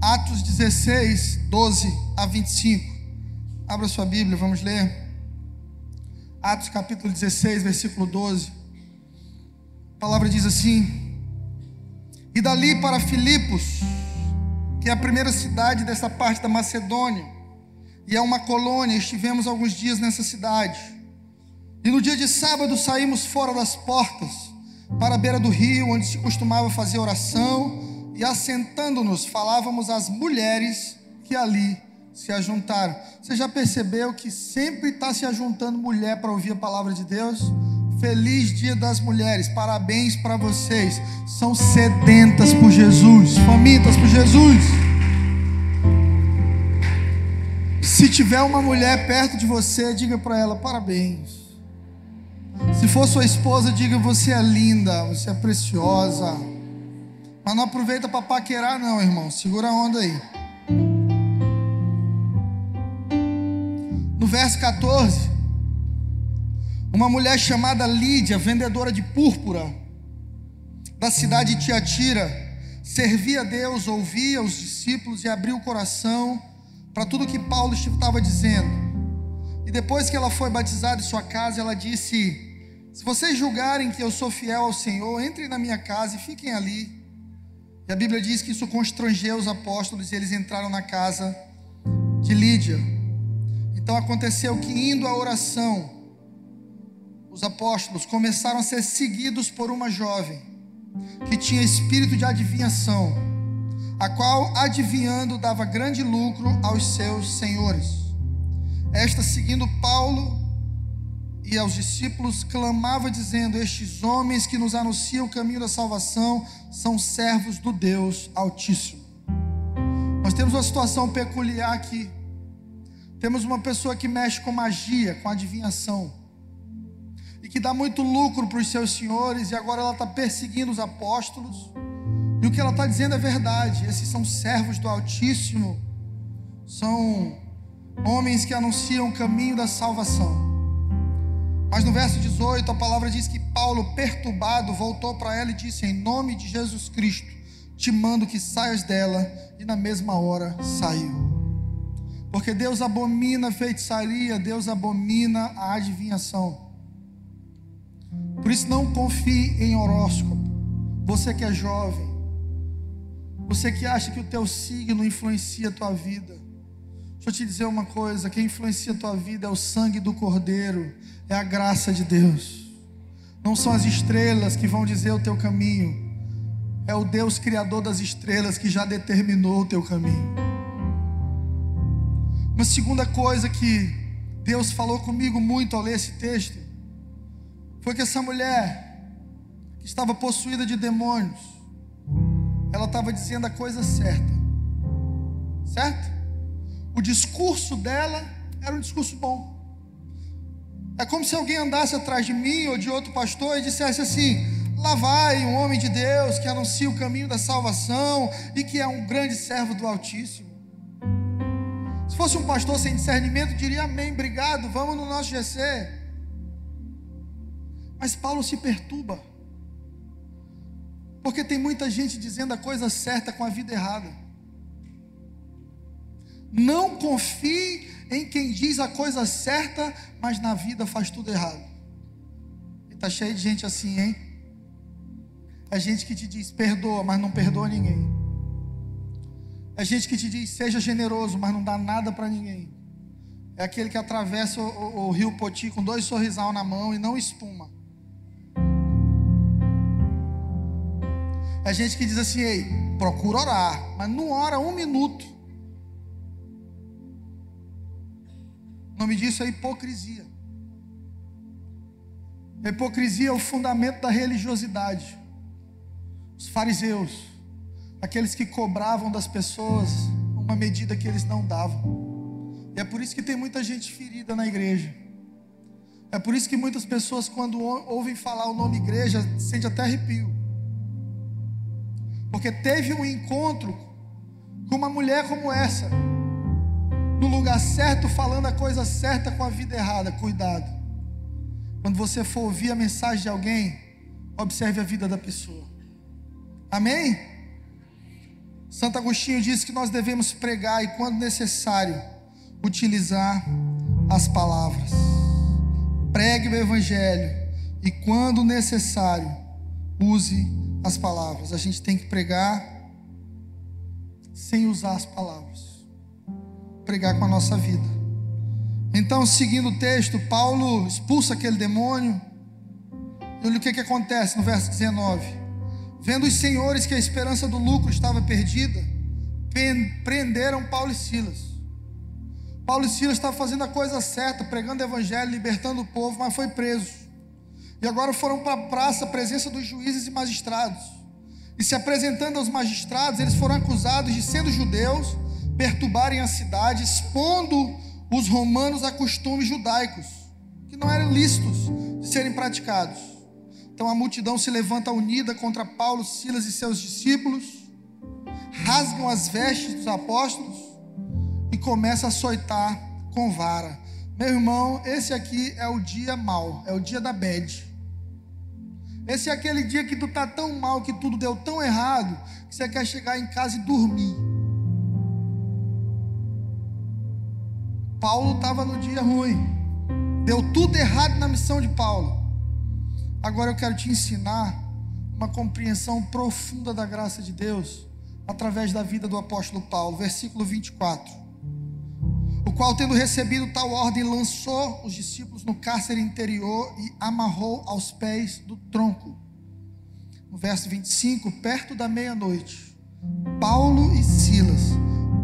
Atos 0.01 0.41
16, 0.41 1.41
12 1.47 1.93
a 2.17 2.25
25. 2.25 2.83
Abra 3.67 3.87
sua 3.87 4.03
Bíblia, 4.03 4.35
vamos 4.35 4.63
ler. 4.63 4.91
Atos 6.41 6.69
capítulo 6.69 7.13
16, 7.13 7.61
versículo 7.61 8.07
12. 8.07 8.51
A 9.95 9.99
palavra 9.99 10.27
diz 10.27 10.43
assim: 10.43 11.21
E 12.33 12.41
dali 12.41 12.81
para 12.81 12.99
Filipos, 12.99 13.81
que 14.81 14.89
é 14.89 14.93
a 14.93 14.97
primeira 14.97 15.31
cidade 15.31 15.83
dessa 15.83 16.09
parte 16.09 16.41
da 16.41 16.49
Macedônia, 16.49 17.25
e 18.07 18.15
é 18.15 18.21
uma 18.21 18.39
colônia, 18.39 18.97
estivemos 18.97 19.45
alguns 19.45 19.73
dias 19.73 19.99
nessa 19.99 20.23
cidade. 20.23 20.79
E 21.83 21.91
no 21.91 22.01
dia 22.01 22.17
de 22.17 22.27
sábado 22.27 22.75
saímos 22.75 23.23
fora 23.23 23.53
das 23.53 23.75
portas 23.75 24.56
para 24.99 25.15
a 25.15 25.17
beira 25.17 25.39
do 25.39 25.49
rio, 25.49 25.89
onde 25.89 26.05
se 26.05 26.17
costumava 26.17 26.69
fazer 26.69 26.99
oração, 26.99 28.11
e 28.15 28.23
assentando-nos, 28.23 29.25
falávamos 29.25 29.89
às 29.89 30.09
mulheres 30.09 30.95
que 31.23 31.35
ali 31.35 31.77
se 32.13 32.31
ajuntaram. 32.31 32.95
Você 33.21 33.35
já 33.35 33.47
percebeu 33.47 34.13
que 34.13 34.31
sempre 34.31 34.89
está 34.89 35.13
se 35.13 35.25
ajuntando 35.25 35.77
mulher 35.77 36.19
para 36.19 36.31
ouvir 36.31 36.53
a 36.53 36.55
palavra 36.55 36.93
de 36.93 37.03
Deus? 37.03 37.39
Feliz 37.99 38.57
Dia 38.57 38.75
das 38.75 38.99
Mulheres, 38.99 39.47
parabéns 39.49 40.15
para 40.15 40.37
vocês. 40.37 41.01
São 41.27 41.53
sedentas 41.53 42.53
por 42.53 42.71
Jesus, 42.71 43.37
famintas 43.39 43.95
por 43.97 44.07
Jesus. 44.07 44.63
Se 47.81 48.09
tiver 48.09 48.41
uma 48.41 48.61
mulher 48.61 49.07
perto 49.07 49.37
de 49.37 49.45
você, 49.45 49.93
diga 49.93 50.17
para 50.17 50.37
ela: 50.39 50.55
parabéns. 50.55 51.46
Se 52.79 52.87
for 52.87 53.07
sua 53.07 53.25
esposa, 53.25 53.71
diga: 53.71 53.97
Você 53.99 54.31
é 54.31 54.41
linda, 54.41 55.05
você 55.05 55.29
é 55.29 55.33
preciosa. 55.33 56.37
Mas 57.43 57.55
não 57.55 57.63
aproveita 57.63 58.09
para 58.09 58.21
paquerar, 58.21 58.77
não, 58.77 59.01
irmão. 59.01 59.31
Segura 59.31 59.69
a 59.69 59.71
onda 59.71 59.99
aí. 59.99 60.21
No 64.19 64.27
verso 64.27 64.59
14, 64.59 65.29
uma 66.93 67.07
mulher 67.07 67.39
chamada 67.39 67.87
Lídia, 67.87 68.37
vendedora 68.37 68.91
de 68.91 69.01
púrpura, 69.01 69.73
da 70.99 71.09
cidade 71.09 71.55
de 71.55 71.65
Tiatira, 71.65 72.29
servia 72.83 73.41
a 73.41 73.43
Deus, 73.43 73.87
ouvia 73.87 74.41
os 74.41 74.57
discípulos 74.57 75.23
e 75.23 75.29
abria 75.29 75.55
o 75.55 75.61
coração 75.61 76.41
para 76.93 77.05
tudo 77.05 77.27
que 77.27 77.37
Paulo 77.37 77.73
estava 77.73 78.19
dizendo. 78.19 78.67
E 79.65 79.71
depois 79.71 80.09
que 80.09 80.15
ela 80.15 80.29
foi 80.29 80.49
batizada 80.49 81.01
em 81.01 81.05
sua 81.05 81.21
casa, 81.21 81.61
ela 81.61 81.75
disse: 81.75 82.46
se 82.97 83.05
vocês 83.05 83.37
julgarem 83.37 83.91
que 83.91 84.01
eu 84.01 84.09
sou 84.09 84.31
fiel 84.31 84.63
ao 84.63 84.73
Senhor, 84.73 85.21
entrem 85.21 85.47
na 85.47 85.59
minha 85.59 85.77
casa 85.77 86.15
e 86.15 86.19
fiquem 86.19 86.51
ali. 86.51 87.05
E 87.87 87.93
a 87.93 87.95
Bíblia 87.95 88.19
diz 88.19 88.41
que 88.41 88.49
isso 88.49 88.65
constrangeu 88.65 89.37
os 89.37 89.47
apóstolos 89.47 90.11
e 90.11 90.15
eles 90.15 90.31
entraram 90.31 90.67
na 90.67 90.81
casa 90.81 91.37
de 92.23 92.33
Lídia. 92.33 92.79
Então 93.75 93.95
aconteceu 93.95 94.57
que, 94.57 94.71
indo 94.71 95.05
à 95.05 95.15
oração, 95.15 95.91
os 97.29 97.43
apóstolos 97.43 98.03
começaram 98.03 98.57
a 98.57 98.63
ser 98.63 98.81
seguidos 98.81 99.51
por 99.51 99.69
uma 99.69 99.91
jovem 99.91 100.41
que 101.29 101.37
tinha 101.37 101.61
espírito 101.61 102.17
de 102.17 102.25
adivinhação, 102.25 103.13
a 103.99 104.09
qual, 104.09 104.57
adivinhando, 104.57 105.37
dava 105.37 105.65
grande 105.65 106.01
lucro 106.01 106.49
aos 106.63 106.95
seus 106.95 107.37
senhores. 107.37 107.85
Esta, 108.91 109.21
seguindo 109.21 109.67
Paulo, 109.79 110.46
e 111.49 111.57
aos 111.57 111.73
discípulos 111.73 112.43
clamava 112.43 113.09
dizendo: 113.09 113.57
Estes 113.57 114.03
homens 114.03 114.45
que 114.45 114.57
nos 114.57 114.75
anunciam 114.75 115.25
o 115.25 115.29
caminho 115.29 115.61
da 115.61 115.67
salvação 115.69 116.45
são 116.69 116.99
servos 116.99 117.57
do 117.57 117.71
Deus 117.71 118.29
Altíssimo. 118.35 119.01
Nós 120.21 120.33
temos 120.33 120.53
uma 120.53 120.61
situação 120.61 121.07
peculiar 121.07 121.73
aqui. 121.73 122.09
Temos 123.17 123.45
uma 123.45 123.59
pessoa 123.59 123.95
que 123.95 124.09
mexe 124.09 124.41
com 124.41 124.51
magia, 124.51 125.15
com 125.15 125.29
adivinhação, 125.29 126.13
e 127.41 127.47
que 127.47 127.61
dá 127.61 127.73
muito 127.73 128.03
lucro 128.03 128.45
para 128.47 128.59
os 128.59 128.67
seus 128.67 128.91
senhores, 128.91 129.49
e 129.49 129.55
agora 129.55 129.81
ela 129.81 129.93
está 129.93 130.05
perseguindo 130.05 130.71
os 130.71 130.79
apóstolos. 130.79 131.71
E 132.41 132.45
o 132.45 132.51
que 132.51 132.59
ela 132.59 132.71
está 132.71 132.85
dizendo 132.85 133.15
é 133.15 133.17
verdade. 133.17 133.85
Esses 133.85 134.09
são 134.09 134.25
servos 134.25 134.77
do 134.79 134.89
Altíssimo, 134.89 135.81
são 136.67 137.37
homens 138.05 138.43
que 138.43 138.53
anunciam 138.53 139.07
o 139.07 139.13
caminho 139.13 139.55
da 139.55 139.65
salvação. 139.65 140.56
Mas 141.69 141.83
no 141.83 141.91
verso 141.91 142.19
18, 142.19 142.71
a 142.71 142.75
palavra 142.75 143.09
diz 143.09 143.27
que 143.27 143.39
Paulo, 143.39 143.93
perturbado, 143.93 144.73
voltou 144.73 145.15
para 145.15 145.35
ela 145.35 145.51
e 145.51 145.55
disse: 145.55 145.85
Em 145.85 145.93
nome 145.93 146.35
de 146.35 146.47
Jesus 146.47 146.89
Cristo, 146.89 147.27
te 147.75 147.91
mando 147.91 148.25
que 148.25 148.39
saias 148.39 148.83
dela. 148.83 149.29
E 149.59 149.65
na 149.65 149.75
mesma 149.75 150.13
hora 150.13 150.55
saiu. 150.61 151.11
Porque 152.31 152.53
Deus 152.53 152.81
abomina 152.81 153.47
a 153.47 153.51
feitiçaria, 153.51 154.37
Deus 154.37 154.67
abomina 154.67 155.51
a 155.55 155.73
adivinhação. 155.73 156.67
Por 158.41 158.51
isso, 158.51 158.67
não 158.67 158.93
confie 158.93 159.55
em 159.59 159.75
horóscopo. 159.75 160.37
Você 161.05 161.33
que 161.33 161.43
é 161.43 161.51
jovem, 161.51 162.07
você 163.47 163.71
que 163.71 163.85
acha 163.85 164.11
que 164.11 164.19
o 164.19 164.25
teu 164.25 164.45
signo 164.45 165.05
influencia 165.05 165.69
a 165.69 165.71
tua 165.71 165.91
vida. 165.91 166.46
Deixa 167.17 167.29
eu 167.29 167.33
te 167.33 167.45
dizer 167.45 167.65
uma 167.65 167.85
coisa: 167.85 168.29
quem 168.29 168.45
influencia 168.45 168.93
a 168.93 168.95
tua 168.95 169.15
vida 169.15 169.47
é 169.47 169.49
o 169.49 169.55
sangue 169.55 169.99
do 169.99 170.13
Cordeiro 170.13 170.93
é 171.29 171.35
a 171.35 171.43
graça 171.43 171.91
de 171.91 172.03
Deus. 172.03 172.65
Não 173.43 173.55
são 173.55 173.71
as 173.73 173.85
estrelas 173.85 174.55
que 174.55 174.67
vão 174.67 174.85
dizer 174.85 175.11
o 175.11 175.19
teu 175.19 175.37
caminho, 175.37 175.95
é 176.87 176.95
o 176.95 177.03
Deus 177.03 177.37
Criador 177.37 177.81
das 177.81 177.99
estrelas 177.99 178.57
que 178.57 178.69
já 178.69 178.85
determinou 178.85 179.61
o 179.61 179.65
teu 179.65 179.83
caminho. 179.83 180.35
Uma 182.55 182.65
segunda 182.65 183.05
coisa 183.05 183.47
que 183.49 183.93
Deus 184.43 184.71
falou 184.71 184.99
comigo 184.99 185.39
muito 185.39 185.75
ao 185.75 185.81
ler 185.81 185.95
esse 185.95 186.13
texto 186.13 186.57
foi 187.81 187.93
que 187.93 188.01
essa 188.01 188.21
mulher 188.21 188.85
que 189.79 189.85
estava 189.85 190.15
possuída 190.15 190.65
de 190.65 190.75
demônios, 190.75 191.39
ela 192.73 192.85
estava 192.85 193.13
dizendo 193.13 193.45
a 193.45 193.49
coisa 193.49 193.83
certa, 193.83 194.33
certo? 195.65 196.16
O 196.97 197.01
discurso 197.01 197.75
dela 197.75 198.27
era 198.59 198.75
um 198.75 198.79
discurso 198.79 199.15
bom. 199.17 199.55
É 200.97 201.05
como 201.05 201.23
se 201.23 201.35
alguém 201.35 201.57
andasse 201.57 201.95
atrás 201.95 202.25
de 202.25 202.33
mim 202.33 202.65
ou 202.69 202.75
de 202.75 202.89
outro 202.89 203.13
pastor 203.13 203.55
e 203.55 203.61
dissesse 203.61 204.01
assim: 204.01 204.43
lá 204.75 204.95
vai 204.95 205.45
um 205.45 205.53
homem 205.53 205.77
de 205.77 205.89
Deus 205.89 206.39
que 206.39 206.47
anuncia 206.47 206.89
o 206.89 206.97
caminho 206.97 207.27
da 207.27 207.37
salvação 207.37 208.31
e 208.55 208.63
que 208.63 208.79
é 208.79 208.87
um 208.87 209.05
grande 209.05 209.35
servo 209.35 209.75
do 209.75 209.85
Altíssimo. 209.85 210.49
Se 212.09 212.17
fosse 212.17 212.35
um 212.35 212.47
pastor 212.47 212.79
sem 212.79 212.95
discernimento, 212.95 213.55
diria 213.55 213.83
amém, 213.83 214.11
obrigado, 214.11 214.67
vamos 214.69 214.97
no 214.97 215.05
nosso 215.05 215.29
GC. 215.29 215.59
Mas 217.99 218.15
Paulo 218.15 218.41
se 218.41 218.57
perturba, 218.57 219.21
porque 221.21 221.43
tem 221.43 221.59
muita 221.59 221.91
gente 221.91 222.17
dizendo 222.17 222.55
a 222.55 222.57
coisa 222.57 222.89
certa 222.89 223.31
com 223.31 223.43
a 223.43 223.49
vida 223.49 223.71
errada. 223.71 224.26
Não 226.51 226.97
confie 226.97 227.89
em 228.09 228.25
quem 228.25 228.51
diz 228.51 228.79
a 228.79 228.87
coisa 228.87 229.25
certa, 229.25 229.93
mas 230.21 230.41
na 230.41 230.53
vida 230.53 230.85
faz 230.85 231.09
tudo 231.09 231.31
errado. 231.31 231.61
E 232.89 232.95
tá 232.95 233.09
cheio 233.09 233.33
de 233.33 233.41
gente 233.41 233.65
assim, 233.65 233.99
hein? 233.99 234.15
É 235.69 235.79
gente 235.79 236.05
que 236.05 236.15
te 236.15 236.27
diz 236.27 236.49
perdoa, 236.49 237.03
mas 237.03 237.19
não 237.19 237.29
perdoa 237.29 237.67
ninguém. 237.67 238.07
É 239.75 239.83
gente 239.83 240.07
que 240.07 240.17
te 240.17 240.29
diz 240.29 240.49
seja 240.49 240.79
generoso, 240.79 241.37
mas 241.37 241.53
não 241.53 241.63
dá 241.63 241.77
nada 241.77 242.11
para 242.11 242.27
ninguém. 242.29 242.69
É 243.57 243.63
aquele 243.63 243.89
que 243.89 243.97
atravessa 243.97 244.61
o, 244.61 244.65
o, 244.65 245.07
o, 245.07 245.11
rio 245.11 245.31
Poti 245.33 245.69
com 245.69 245.83
dois 245.83 246.05
sorrisal 246.05 246.53
na 246.53 246.63
mão 246.63 246.93
e 246.93 246.97
não 246.97 247.17
espuma. 247.17 247.69
É 251.65 251.73
gente 251.73 251.97
que 251.97 252.05
diz 252.05 252.17
assim, 252.17 252.39
ei, 252.39 252.65
procura 252.97 253.39
orar, 253.39 253.97
mas 253.97 254.09
não 254.09 254.31
ora 254.31 254.57
um 254.57 254.71
minuto. 254.71 255.36
O 258.97 259.01
nome 259.01 259.15
disso 259.15 259.43
é 259.43 259.47
hipocrisia. 259.47 260.25
A 262.63 262.69
hipocrisia 262.69 263.29
é 263.29 263.31
o 263.31 263.37
fundamento 263.37 264.01
da 264.01 264.09
religiosidade. 264.09 265.15
Os 266.35 266.47
fariseus, 266.47 267.25
aqueles 268.01 268.33
que 268.33 268.45
cobravam 268.45 269.11
das 269.11 269.27
pessoas 269.27 269.89
uma 270.35 270.55
medida 270.55 270.95
que 270.95 271.07
eles 271.07 271.23
não 271.23 271.45
davam. 271.45 272.71
E 272.75 272.79
é 272.79 272.83
por 272.83 272.99
isso 272.99 273.13
que 273.13 273.21
tem 273.21 273.35
muita 273.35 273.63
gente 273.63 273.91
ferida 273.91 274.35
na 274.35 274.47
igreja. 274.47 274.93
É 276.11 276.17
por 276.17 276.33
isso 276.33 276.49
que 276.49 276.57
muitas 276.57 276.83
pessoas, 276.83 277.29
quando 277.29 277.61
ouvem 277.61 278.15
falar 278.15 278.49
o 278.49 278.53
nome 278.53 278.77
igreja, 278.77 279.21
sentem 279.39 279.69
até 279.69 279.83
arrepio. 279.83 280.33
Porque 282.31 282.51
teve 282.51 282.93
um 282.93 283.05
encontro 283.05 283.77
com 284.67 284.75
uma 284.75 284.89
mulher 284.89 285.27
como 285.27 285.51
essa 285.51 285.87
lugar 287.47 287.59
certo, 287.61 288.09
falando 288.09 288.45
a 288.45 288.51
coisa 288.51 288.83
certa 288.83 289.31
com 289.31 289.41
a 289.41 289.49
vida 289.49 289.73
errada. 289.73 290.11
Cuidado. 290.11 290.65
Quando 291.81 291.95
você 291.95 292.21
for 292.21 292.41
ouvir 292.41 292.71
a 292.71 292.75
mensagem 292.75 293.21
de 293.21 293.29
alguém, 293.29 293.79
observe 294.37 294.81
a 294.81 294.83
vida 294.83 295.07
da 295.07 295.17
pessoa. 295.17 295.65
Amém? 296.69 297.17
Santo 298.69 298.97
Agostinho 298.97 299.41
diz 299.41 299.63
que 299.63 299.71
nós 299.71 299.89
devemos 299.89 300.33
pregar 300.33 300.83
e, 300.83 300.89
quando 300.97 301.19
necessário, 301.19 302.01
utilizar 302.61 303.45
as 304.09 304.27
palavras. 304.27 304.91
Pregue 306.11 306.49
o 306.49 306.55
Evangelho 306.55 307.33
e, 307.81 307.89
quando 307.91 308.43
necessário, 308.43 309.31
use 310.01 310.45
as 310.83 310.97
palavras. 310.97 311.53
A 311.53 311.57
gente 311.57 311.81
tem 311.81 311.97
que 311.97 312.07
pregar 312.07 312.61
sem 314.33 314.67
usar 314.67 314.97
as 314.97 315.05
palavras 315.05 315.66
pregar 316.87 317.19
com 317.19 317.25
a 317.25 317.27
nossa 317.27 317.57
vida. 317.57 317.83
Então, 318.95 319.25
seguindo 319.25 319.69
o 319.69 319.77
texto, 319.77 320.17
Paulo 320.21 320.87
expulsa 320.87 321.33
aquele 321.33 321.57
demônio. 321.57 322.19
E 323.43 323.47
olha 323.47 323.57
o 323.57 323.59
que, 323.59 323.73
que 323.73 323.81
acontece 323.81 324.37
no 324.37 324.43
verso 324.43 324.71
19: 324.71 325.23
Vendo 326.01 326.25
os 326.25 326.33
senhores 326.33 326.85
que 326.85 326.93
a 326.93 326.97
esperança 326.97 327.47
do 327.47 327.57
lucro 327.57 327.91
estava 327.91 328.21
perdida, 328.21 328.83
prenderam 330.03 330.63
Paulo 330.63 330.91
e 330.91 330.95
Silas. 330.95 331.45
Paulo 332.65 332.85
e 332.85 332.89
Silas 332.89 333.17
estavam 333.17 333.37
fazendo 333.37 333.63
a 333.63 333.67
coisa 333.67 334.01
certa, 334.01 334.43
pregando 334.45 334.81
o 334.81 334.87
evangelho, 334.87 335.29
libertando 335.29 335.81
o 335.81 335.85
povo, 335.85 336.17
mas 336.17 336.33
foi 336.33 336.47
preso. 336.47 336.91
E 337.81 337.87
agora 337.87 338.11
foram 338.13 338.39
para 338.39 338.53
a 338.53 338.67
praça, 338.67 339.05
a 339.05 339.07
presença 339.07 339.49
dos 339.49 339.65
juízes 339.65 340.07
e 340.07 340.11
magistrados. 340.11 340.81
E 341.59 341.63
se 341.63 341.75
apresentando 341.75 342.37
aos 342.37 342.49
magistrados, 342.49 343.19
eles 343.19 343.35
foram 343.35 343.55
acusados 343.55 344.13
de, 344.13 344.21
sendo 344.21 344.51
judeus, 344.51 345.15
perturbarem 345.57 346.19
a 346.19 346.27
cidade, 346.27 346.83
expondo 346.83 347.75
os 348.11 348.29
romanos 348.29 348.83
a 348.83 348.91
costumes 348.91 349.47
judaicos, 349.47 350.05
que 350.69 350.77
não 350.77 350.89
eram 350.89 351.11
lícitos 351.11 351.57
de 351.99 352.07
serem 352.07 352.33
praticados. 352.33 352.99
Então 353.73 353.89
a 353.89 353.95
multidão 353.95 354.37
se 354.37 354.49
levanta 354.49 354.91
unida 354.91 355.35
contra 355.35 355.65
Paulo, 355.65 356.03
Silas 356.03 356.45
e 356.45 356.51
seus 356.51 356.79
discípulos, 356.79 357.43
rasgam 358.65 359.09
as 359.09 359.27
vestes 359.27 359.73
dos 359.75 359.87
apóstolos 359.87 360.57
e 361.51 361.57
começa 361.57 362.07
a 362.07 362.09
açoitar 362.09 362.79
com 363.13 363.31
vara. 363.31 363.79
Meu 364.17 364.29
irmão, 364.29 364.81
esse 364.85 365.13
aqui 365.13 365.53
é 365.57 365.67
o 365.67 365.79
dia 365.79 366.15
mal, 366.15 366.63
é 366.65 366.73
o 366.73 366.79
dia 366.79 366.99
da 366.99 367.13
bed. 367.13 367.65
Esse 369.07 369.29
é 369.29 369.33
aquele 369.33 369.63
dia 369.63 369.83
que 369.83 369.95
tu 369.95 370.07
tá 370.07 370.27
tão 370.27 370.59
mal, 370.59 370.81
que 370.81 370.93
tudo 370.93 371.17
deu 371.17 371.35
tão 371.35 371.61
errado, 371.61 372.17
que 372.49 372.55
você 372.55 372.67
quer 372.67 372.85
chegar 372.85 373.17
em 373.17 373.27
casa 373.27 373.57
e 373.57 373.59
dormir. 373.59 374.36
Paulo 377.99 378.35
estava 378.35 378.63
no 378.63 378.79
dia 378.79 379.01
ruim. 379.01 379.55
Deu 380.25 380.53
tudo 380.53 380.75
errado 380.75 381.17
na 381.17 381.27
missão 381.27 381.59
de 381.59 381.67
Paulo. 381.69 382.15
Agora 383.23 383.51
eu 383.51 383.55
quero 383.55 383.75
te 383.75 383.89
ensinar 383.89 384.55
uma 385.15 385.27
compreensão 385.27 386.01
profunda 386.03 386.73
da 386.73 386.85
graça 386.85 387.21
de 387.21 387.31
Deus 387.31 387.87
através 388.27 388.71
da 388.71 388.83
vida 388.83 389.07
do 389.07 389.17
apóstolo 389.17 389.61
Paulo, 389.63 389.97
versículo 389.97 390.45
24. 390.45 391.11
O 392.45 392.53
qual, 392.53 392.75
tendo 392.75 392.93
recebido 392.93 393.51
tal 393.51 393.71
ordem, 393.71 394.03
lançou 394.03 394.85
os 394.85 394.93
discípulos 394.93 395.43
no 395.43 395.55
cárcere 395.55 395.99
interior 395.99 396.73
e 396.77 396.93
amarrou 396.99 397.63
aos 397.65 397.91
pés 397.91 398.37
do 398.39 398.57
tronco. 398.71 399.17
No 400.29 400.37
verso 400.37 400.69
25, 400.69 401.31
perto 401.41 401.73
da 401.73 401.87
meia-noite, 401.87 402.77
Paulo 403.39 403.93
e 403.93 404.03
Silas 404.03 404.71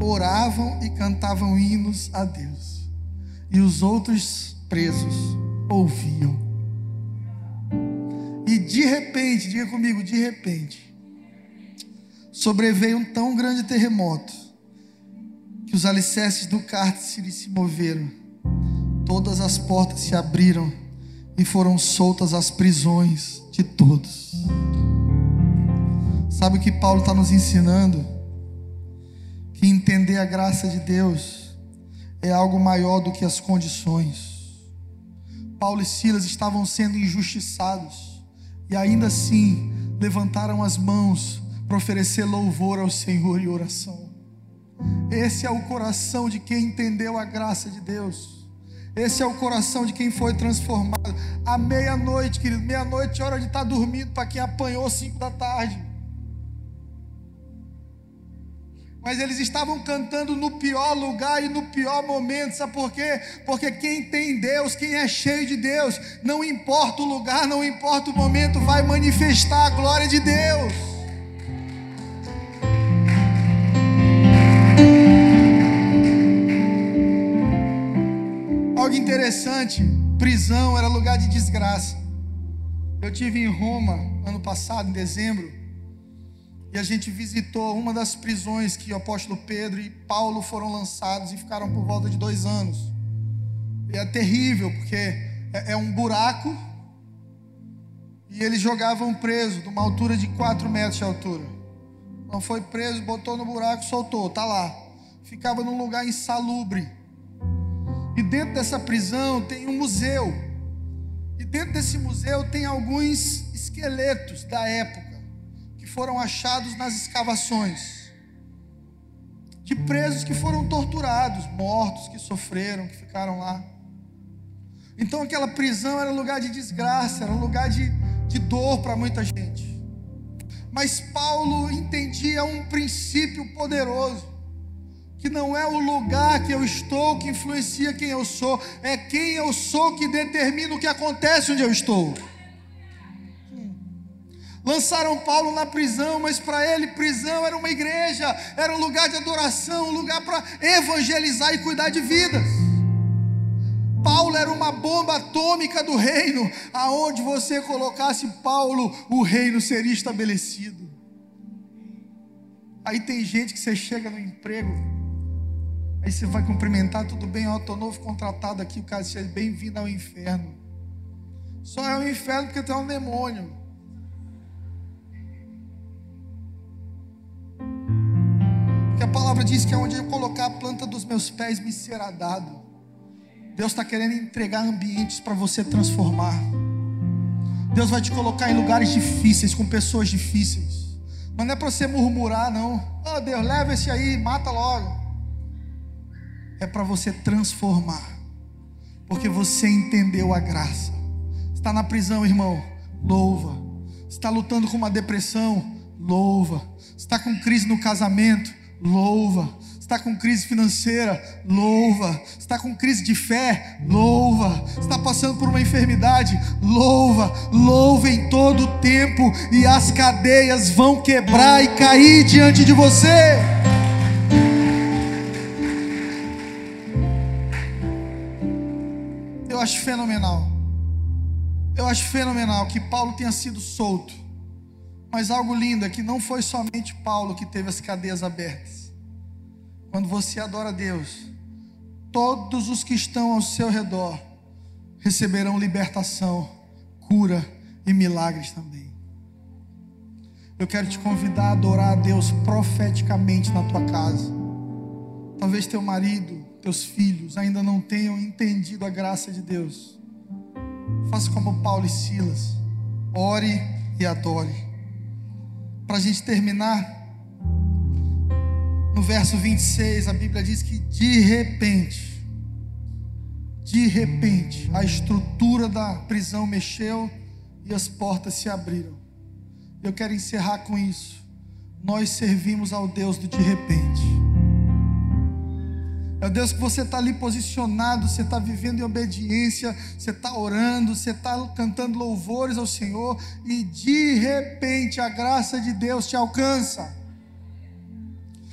oravam 0.02 0.84
e 0.84 0.90
cantavam 0.92 1.58
hinos 1.58 2.10
a 2.14 2.26
Deus. 2.26 2.53
E 3.54 3.60
os 3.60 3.84
outros 3.84 4.58
presos 4.68 5.14
ouviam. 5.70 6.36
E 8.48 8.58
de 8.58 8.84
repente, 8.86 9.50
diga 9.50 9.68
comigo, 9.68 10.04
de 10.04 10.18
repente, 10.18 10.94
sobreveio 12.32 12.98
um 12.98 13.06
tão 13.06 13.36
grande 13.36 13.64
terremoto 13.64 14.34
que 15.68 15.76
os 15.76 15.86
alicerces 15.86 16.48
do 16.48 16.60
cárcere 16.60 17.32
se 17.32 17.50
moveram, 17.50 18.10
todas 19.06 19.40
as 19.40 19.58
portas 19.58 20.00
se 20.00 20.16
abriram 20.16 20.72
e 21.38 21.46
foram 21.46 21.78
soltas 21.78 22.34
as 22.34 22.50
prisões 22.50 23.42
de 23.52 23.64
todos. 23.64 24.34
Sabe 26.30 26.58
o 26.58 26.62
que 26.62 26.72
Paulo 26.72 27.02
está 27.02 27.14
nos 27.14 27.32
ensinando? 27.32 28.14
que 29.64 29.70
entender 29.70 30.18
a 30.18 30.26
graça 30.26 30.68
de 30.68 30.80
Deus 30.80 31.43
é 32.24 32.32
algo 32.32 32.58
maior 32.58 33.02
do 33.02 33.12
que 33.12 33.26
as 33.26 33.42
condições. 33.42 34.34
Paulo 35.60 35.82
e 35.82 35.86
Silas 35.86 36.24
estavam 36.24 36.66
sendo 36.66 36.98
injustiçados 36.98 38.24
e 38.70 38.76
ainda 38.76 39.08
assim 39.08 39.72
levantaram 40.00 40.64
as 40.64 40.78
mãos 40.78 41.42
para 41.68 41.78
oferecer 41.78 42.24
louvor 42.24 42.80
ao 42.80 42.90
Senhor 42.90 43.42
e 43.42 43.48
oração. 43.48 44.10
Esse 45.12 45.46
é 45.46 45.52
o 45.52 45.64
coração 45.64 46.30
de 46.30 46.40
quem 46.40 46.66
entendeu 46.66 47.18
a 47.18 47.26
graça 47.26 47.70
de 47.70 47.82
Deus. 47.82 48.48
Esse 48.96 49.22
é 49.22 49.26
o 49.26 49.34
coração 49.36 49.86
de 49.86 49.92
quem 49.92 50.10
foi 50.10 50.34
transformado. 50.34 51.14
À 51.46 51.58
meia-noite, 51.58 52.40
querido, 52.40 52.62
meia-noite 52.62 53.22
é 53.22 53.26
hora 53.26 53.40
de 53.40 53.48
estar 53.48 53.64
dormindo 53.64 54.12
para 54.12 54.26
quem 54.26 54.40
apanhou 54.40 54.90
cinco 54.90 55.20
da 55.20 55.30
tarde. 55.30 55.93
Mas 59.04 59.20
eles 59.20 59.38
estavam 59.38 59.80
cantando 59.80 60.34
no 60.34 60.52
pior 60.52 60.94
lugar 60.94 61.44
e 61.44 61.50
no 61.50 61.64
pior 61.64 62.08
momento, 62.08 62.54
sabe 62.54 62.72
por 62.72 62.90
quê? 62.90 63.20
Porque 63.46 63.70
quem 63.70 64.04
tem 64.04 64.40
Deus, 64.40 64.76
quem 64.76 64.96
é 64.96 65.08
cheio 65.10 65.46
de 65.46 65.58
Deus, 65.58 66.00
não 66.24 66.42
importa 66.42 67.02
o 67.02 67.06
lugar, 67.06 67.46
não 67.46 67.62
importa 67.62 68.12
o 68.12 68.16
momento, 68.16 68.62
vai 68.62 68.82
manifestar 68.82 69.66
a 69.66 69.70
glória 69.72 70.08
de 70.08 70.22
Deus. 70.22 70.74
Algo 78.78 78.96
interessante, 78.96 79.84
prisão 80.18 80.78
era 80.78 80.88
lugar 80.88 81.18
de 81.18 81.28
desgraça. 81.28 81.98
Eu 83.02 83.12
tive 83.12 83.40
em 83.40 83.48
Roma 83.48 83.96
ano 84.26 84.40
passado, 84.40 84.88
em 84.88 84.94
dezembro, 84.94 85.63
e 86.74 86.80
a 86.80 86.84
gente 86.84 87.12
visitou 87.12 87.78
uma 87.78 87.94
das 87.94 88.16
prisões 88.16 88.76
que 88.76 88.92
o 88.92 88.96
apóstolo 88.96 89.38
Pedro 89.46 89.80
e 89.80 89.92
Paulo 89.92 90.42
foram 90.42 90.72
lançados 90.72 91.32
e 91.32 91.38
ficaram 91.38 91.72
por 91.72 91.86
volta 91.86 92.10
de 92.10 92.18
dois 92.18 92.48
anos. 92.48 92.92
E 93.94 93.98
é 93.98 94.04
terrível, 94.08 94.72
porque 94.72 94.96
é, 94.96 95.74
é 95.74 95.78
um 95.78 95.92
buraco 95.92 96.58
e 98.28 98.44
eles 98.44 98.60
jogavam 98.60 99.14
preso 99.14 99.62
de 99.62 99.68
uma 99.68 99.84
altura 99.84 100.18
de 100.18 100.26
4 100.30 100.68
metros 100.68 100.98
de 100.98 101.04
altura. 101.04 101.46
Não 102.28 102.42
foi 102.42 102.60
preso, 102.60 103.04
botou 103.04 103.38
no 103.38 103.46
buraco, 103.46 103.84
soltou, 103.84 104.28
tá 104.32 104.44
lá. 104.44 104.76
Ficava 105.24 105.64
num 105.64 105.78
lugar 105.78 106.08
insalubre. 106.08 106.90
E 108.18 108.24
dentro 108.24 108.56
dessa 108.56 108.80
prisão 108.80 109.42
tem 109.42 109.68
um 109.68 109.78
museu. 109.78 110.34
E 111.38 111.46
dentro 111.46 111.74
desse 111.74 112.00
museu 112.00 112.50
tem 112.50 112.66
alguns 112.66 113.54
esqueletos 113.54 114.44
da 114.46 114.68
época 114.68 115.03
foram 115.94 116.20
achados 116.20 116.76
nas 116.76 116.96
escavações. 116.96 118.12
De 119.64 119.76
presos 119.76 120.24
que 120.24 120.34
foram 120.34 120.68
torturados, 120.68 121.46
mortos, 121.52 122.10
que 122.10 122.20
sofreram, 122.20 122.88
que 122.88 122.98
ficaram 122.98 123.40
lá. 123.40 123.64
Então 124.98 125.22
aquela 125.22 125.48
prisão 125.48 126.00
era 126.00 126.12
um 126.12 126.16
lugar 126.16 126.42
de 126.42 126.50
desgraça, 126.50 127.24
era 127.24 127.32
um 127.32 127.40
lugar 127.40 127.70
de, 127.70 127.90
de 128.28 128.40
dor 128.40 128.80
para 128.80 128.96
muita 128.96 129.24
gente. 129.24 129.82
Mas 130.72 131.00
Paulo 131.00 131.72
entendia 131.72 132.44
um 132.44 132.66
princípio 132.66 133.54
poderoso, 133.54 134.28
que 135.20 135.30
não 135.30 135.56
é 135.56 135.66
o 135.66 135.80
lugar 135.80 136.44
que 136.44 136.52
eu 136.52 136.64
estou 136.64 137.20
que 137.20 137.30
influencia 137.30 137.94
quem 137.94 138.10
eu 138.10 138.26
sou, 138.26 138.60
é 138.82 138.98
quem 138.98 139.36
eu 139.36 139.54
sou 139.54 139.96
que 139.96 140.08
determina 140.08 140.76
o 140.76 140.80
que 140.80 140.88
acontece 140.88 141.52
onde 141.52 141.62
eu 141.62 141.72
estou. 141.72 142.14
Lançaram 144.66 145.18
Paulo 145.20 145.54
na 145.54 145.66
prisão, 145.66 146.20
mas 146.20 146.40
para 146.40 146.66
ele 146.74 146.88
prisão 146.88 147.46
era 147.46 147.56
uma 147.56 147.70
igreja, 147.70 148.26
era 148.56 148.74
um 148.74 148.80
lugar 148.80 149.10
de 149.10 149.18
adoração, 149.18 149.90
um 149.90 149.92
lugar 149.92 150.22
para 150.22 150.42
evangelizar 150.62 151.54
e 151.54 151.58
cuidar 151.58 151.90
de 151.90 152.00
vidas. 152.00 152.44
Paulo 154.02 154.36
era 154.38 154.52
uma 154.52 154.72
bomba 154.72 155.18
atômica 155.18 155.84
do 155.84 155.98
reino, 155.98 156.50
aonde 156.74 157.22
você 157.22 157.62
colocasse 157.62 158.26
Paulo, 158.42 158.96
o 159.10 159.22
reino 159.22 159.60
seria 159.60 159.94
estabelecido. 159.94 160.90
Aí 162.86 163.02
tem 163.02 163.24
gente 163.24 163.54
que 163.54 163.60
você 163.60 163.76
chega 163.76 164.10
no 164.10 164.20
emprego, 164.20 164.74
aí 166.02 166.12
você 166.12 166.26
vai 166.26 166.46
cumprimentar, 166.46 167.06
tudo 167.06 167.28
bem, 167.28 167.48
ó, 167.48 167.60
tô 167.60 167.76
novo 167.76 168.00
contratado 168.00 168.62
aqui, 168.62 168.80
o 168.80 168.84
cara 168.84 169.04
diz, 169.04 169.14
bem-vindo 169.28 169.80
ao 169.80 169.88
inferno. 169.88 170.54
Só 171.64 171.86
é 171.90 171.98
o 171.98 172.10
inferno 172.10 172.48
porque 172.48 172.64
tem 172.64 172.76
um 172.76 172.88
demônio. 172.88 173.63
A 179.04 179.08
palavra 179.08 179.44
diz 179.44 179.66
que 179.66 179.76
onde 179.76 179.98
eu 179.98 180.06
colocar 180.06 180.46
a 180.46 180.50
planta 180.50 180.88
dos 180.88 181.04
meus 181.04 181.30
pés 181.30 181.60
me 181.60 181.74
será 181.74 182.10
dado. 182.10 182.64
Deus 183.54 183.74
está 183.74 183.84
querendo 183.84 184.14
entregar 184.14 184.64
ambientes 184.64 185.20
para 185.20 185.34
você 185.34 185.62
transformar. 185.62 186.34
Deus 187.74 187.90
vai 187.90 188.02
te 188.02 188.12
colocar 188.12 188.50
em 188.50 188.56
lugares 188.56 188.94
difíceis, 188.94 189.54
com 189.54 189.66
pessoas 189.66 190.08
difíceis. 190.08 190.98
Mas 191.36 191.46
não 191.46 191.54
é 191.54 191.56
para 191.58 191.70
você 191.70 191.86
murmurar, 191.86 192.50
não. 192.50 192.82
Oh 193.06 193.20
Deus, 193.20 193.46
leva 193.46 193.74
esse 193.74 193.92
aí, 193.92 194.18
mata 194.18 194.50
logo. 194.50 194.90
É 196.62 196.66
para 196.66 196.84
você 196.84 197.12
transformar. 197.12 198.18
Porque 199.08 199.28
você 199.28 199.68
entendeu 199.68 200.34
a 200.34 200.40
graça. 200.40 200.94
Está 201.54 201.74
na 201.74 201.84
prisão, 201.84 202.26
irmão? 202.26 202.64
Louva. 203.04 203.62
Está 204.08 204.30
lutando 204.30 204.68
com 204.70 204.78
uma 204.78 204.90
depressão? 204.90 205.76
Louva. 206.00 206.62
Está 206.98 207.20
com 207.20 207.38
crise 207.42 207.68
no 207.68 207.80
casamento? 207.82 208.63
Louva 208.84 209.64
está 209.94 210.00
com 210.00 210.16
crise 210.16 210.48
financeira, 210.48 211.22
louva. 211.46 212.20
Está 212.40 212.58
com 212.58 212.76
crise 212.76 213.04
de 213.04 213.14
fé, 213.14 213.78
louva. 213.86 214.64
Está 214.80 214.98
passando 214.98 215.38
por 215.38 215.50
uma 215.50 215.62
enfermidade, 215.62 216.40
louva. 216.62 217.32
Louva 217.52 218.10
em 218.10 218.30
todo 218.30 218.64
o 218.64 218.80
tempo 218.80 219.32
e 219.52 219.66
as 219.66 219.92
cadeias 219.92 220.70
vão 220.70 221.02
quebrar 221.02 221.64
e 221.64 221.76
cair 221.76 222.24
diante 222.24 222.66
de 222.66 222.74
você. 222.74 223.38
Eu 229.48 229.60
acho 229.60 229.80
fenomenal. 229.82 230.52
Eu 231.76 231.86
acho 231.88 232.06
fenomenal 232.06 232.66
que 232.68 232.80
Paulo 232.80 233.14
tenha 233.14 233.32
sido 233.32 233.60
solto. 233.60 234.23
Mas 235.14 235.30
algo 235.30 235.54
lindo 235.54 235.86
é 235.86 235.90
que 235.92 236.02
não 236.02 236.20
foi 236.20 236.42
somente 236.42 236.96
Paulo 236.96 237.36
que 237.36 237.46
teve 237.46 237.70
as 237.70 237.80
cadeias 237.80 238.24
abertas. 238.24 238.92
Quando 239.92 240.08
você 240.08 240.40
adora 240.40 240.70
a 240.70 240.72
Deus, 240.72 241.28
todos 242.12 242.68
os 242.68 242.84
que 242.84 242.96
estão 242.96 243.34
ao 243.34 243.42
seu 243.44 243.70
redor 243.70 244.20
receberão 244.98 245.60
libertação, 245.60 246.50
cura 247.08 247.48
e 247.86 247.94
milagres 247.94 248.52
também. 248.54 248.92
Eu 250.58 250.66
quero 250.66 250.90
te 250.90 250.98
convidar 250.98 251.50
a 251.50 251.52
adorar 251.52 251.92
a 251.92 252.02
Deus 252.02 252.32
profeticamente 252.44 253.52
na 253.52 253.62
tua 253.70 253.86
casa. 253.86 254.32
Talvez 255.38 255.68
teu 255.68 255.82
marido, 255.82 256.44
teus 256.60 256.84
filhos 256.84 257.38
ainda 257.38 257.62
não 257.62 257.80
tenham 257.80 258.18
entendido 258.18 258.84
a 258.84 258.90
graça 258.90 259.32
de 259.32 259.44
Deus. 259.44 260.00
Faça 261.12 261.30
como 261.30 261.62
Paulo 261.62 261.86
e 261.86 261.90
Silas. 261.90 262.56
Ore 263.14 263.62
e 264.00 264.06
adore. 264.08 264.73
Para 265.88 265.98
a 265.98 266.00
gente 266.00 266.24
terminar, 266.24 267.04
no 268.96 269.02
verso 269.02 269.38
26, 269.38 270.08
a 270.08 270.14
Bíblia 270.14 270.44
diz 270.44 270.62
que 270.62 270.80
de 270.80 271.20
repente, 271.20 272.26
de 273.64 273.88
repente, 273.88 274.70
a 274.74 274.84
estrutura 274.84 275.68
da 275.68 275.96
prisão 276.08 276.46
mexeu 276.46 277.10
e 277.66 277.74
as 277.74 277.88
portas 277.88 278.36
se 278.36 278.50
abriram. 278.50 278.98
Eu 279.82 279.92
quero 279.92 280.14
encerrar 280.14 280.60
com 280.60 280.78
isso. 280.78 281.22
Nós 281.84 282.10
servimos 282.10 282.72
ao 282.72 282.88
Deus 282.88 283.18
do 283.18 283.28
de 283.28 283.38
repente. 283.38 284.23
É 286.24 286.28
o 286.28 286.30
Deus 286.30 286.54
que 286.54 286.60
você 286.60 286.84
está 286.84 287.00
ali 287.00 287.12
posicionado, 287.12 288.08
você 288.08 288.22
está 288.22 288.40
vivendo 288.40 288.80
em 288.80 288.84
obediência, 288.84 289.76
você 290.00 290.12
está 290.12 290.38
orando, 290.38 290.96
você 290.96 291.10
está 291.10 291.38
cantando 291.50 292.00
louvores 292.00 292.58
ao 292.58 292.66
Senhor, 292.66 293.22
e 293.44 293.62
de 293.62 294.20
repente 294.20 295.02
a 295.02 295.10
graça 295.10 295.60
de 295.60 295.74
Deus 295.74 296.08
te 296.08 296.16
alcança. 296.16 296.96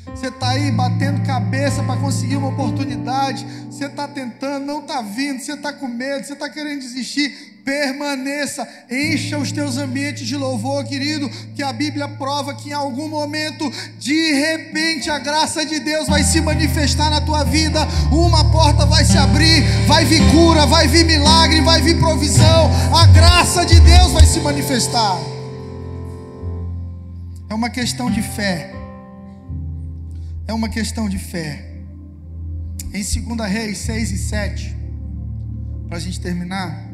Você 0.05 0.27
está 0.27 0.51
aí 0.51 0.73
batendo 0.73 1.25
cabeça 1.25 1.81
para 1.85 2.01
conseguir 2.01 2.35
uma 2.35 2.49
oportunidade. 2.49 3.47
Você 3.67 3.85
está 3.85 4.09
tentando, 4.09 4.67
não 4.67 4.81
está 4.81 5.01
vindo. 5.01 5.39
Você 5.39 5.53
está 5.53 5.73
com 5.73 5.87
medo, 5.87 6.27
você 6.27 6.33
está 6.33 6.51
querendo 6.51 6.81
desistir. 6.81 7.50
Permaneça, 7.71 8.67
encha 8.91 9.39
os 9.39 9.53
teus 9.53 9.77
ambientes 9.77 10.27
de 10.27 10.37
louvor, 10.37 10.83
querido. 10.85 11.31
Que 11.55 11.63
a 11.63 11.73
Bíblia 11.73 12.09
prova 12.09 12.53
que 12.53 12.71
em 12.71 12.73
algum 12.73 13.09
momento, 13.09 13.71
de 13.97 14.33
repente, 14.33 15.09
a 15.09 15.21
graça 15.21 15.65
de 15.65 15.79
Deus 15.79 16.09
vai 16.09 16.25
se 16.25 16.41
manifestar 16.41 17.11
na 17.11 17.21
tua 17.21 17.45
vida. 17.45 17.87
Uma 18.11 18.51
porta 18.51 18.85
vai 18.85 19.05
se 19.05 19.17
abrir, 19.17 19.63
vai 19.87 20.05
vir 20.05 20.21
cura, 20.33 20.67
vai 20.67 20.89
vir 20.89 21.05
milagre, 21.05 21.61
vai 21.61 21.81
vir 21.81 21.97
provisão. 22.01 22.71
A 22.93 23.07
graça 23.07 23.65
de 23.65 23.79
Deus 23.79 24.11
vai 24.11 24.27
se 24.27 24.41
manifestar. 24.41 25.17
É 27.49 27.55
uma 27.55 27.71
questão 27.71 28.11
de 28.11 28.21
fé 28.21 28.81
é 30.51 30.53
uma 30.53 30.69
questão 30.69 31.09
de 31.09 31.17
fé. 31.17 31.65
Em 32.93 33.05
2 33.05 33.49
Reis 33.49 33.79
6 33.79 34.11
e 34.11 34.19
7, 34.19 34.77
para 35.87 35.97
a 35.97 36.01
gente 36.01 36.21
terminar, 36.21 36.90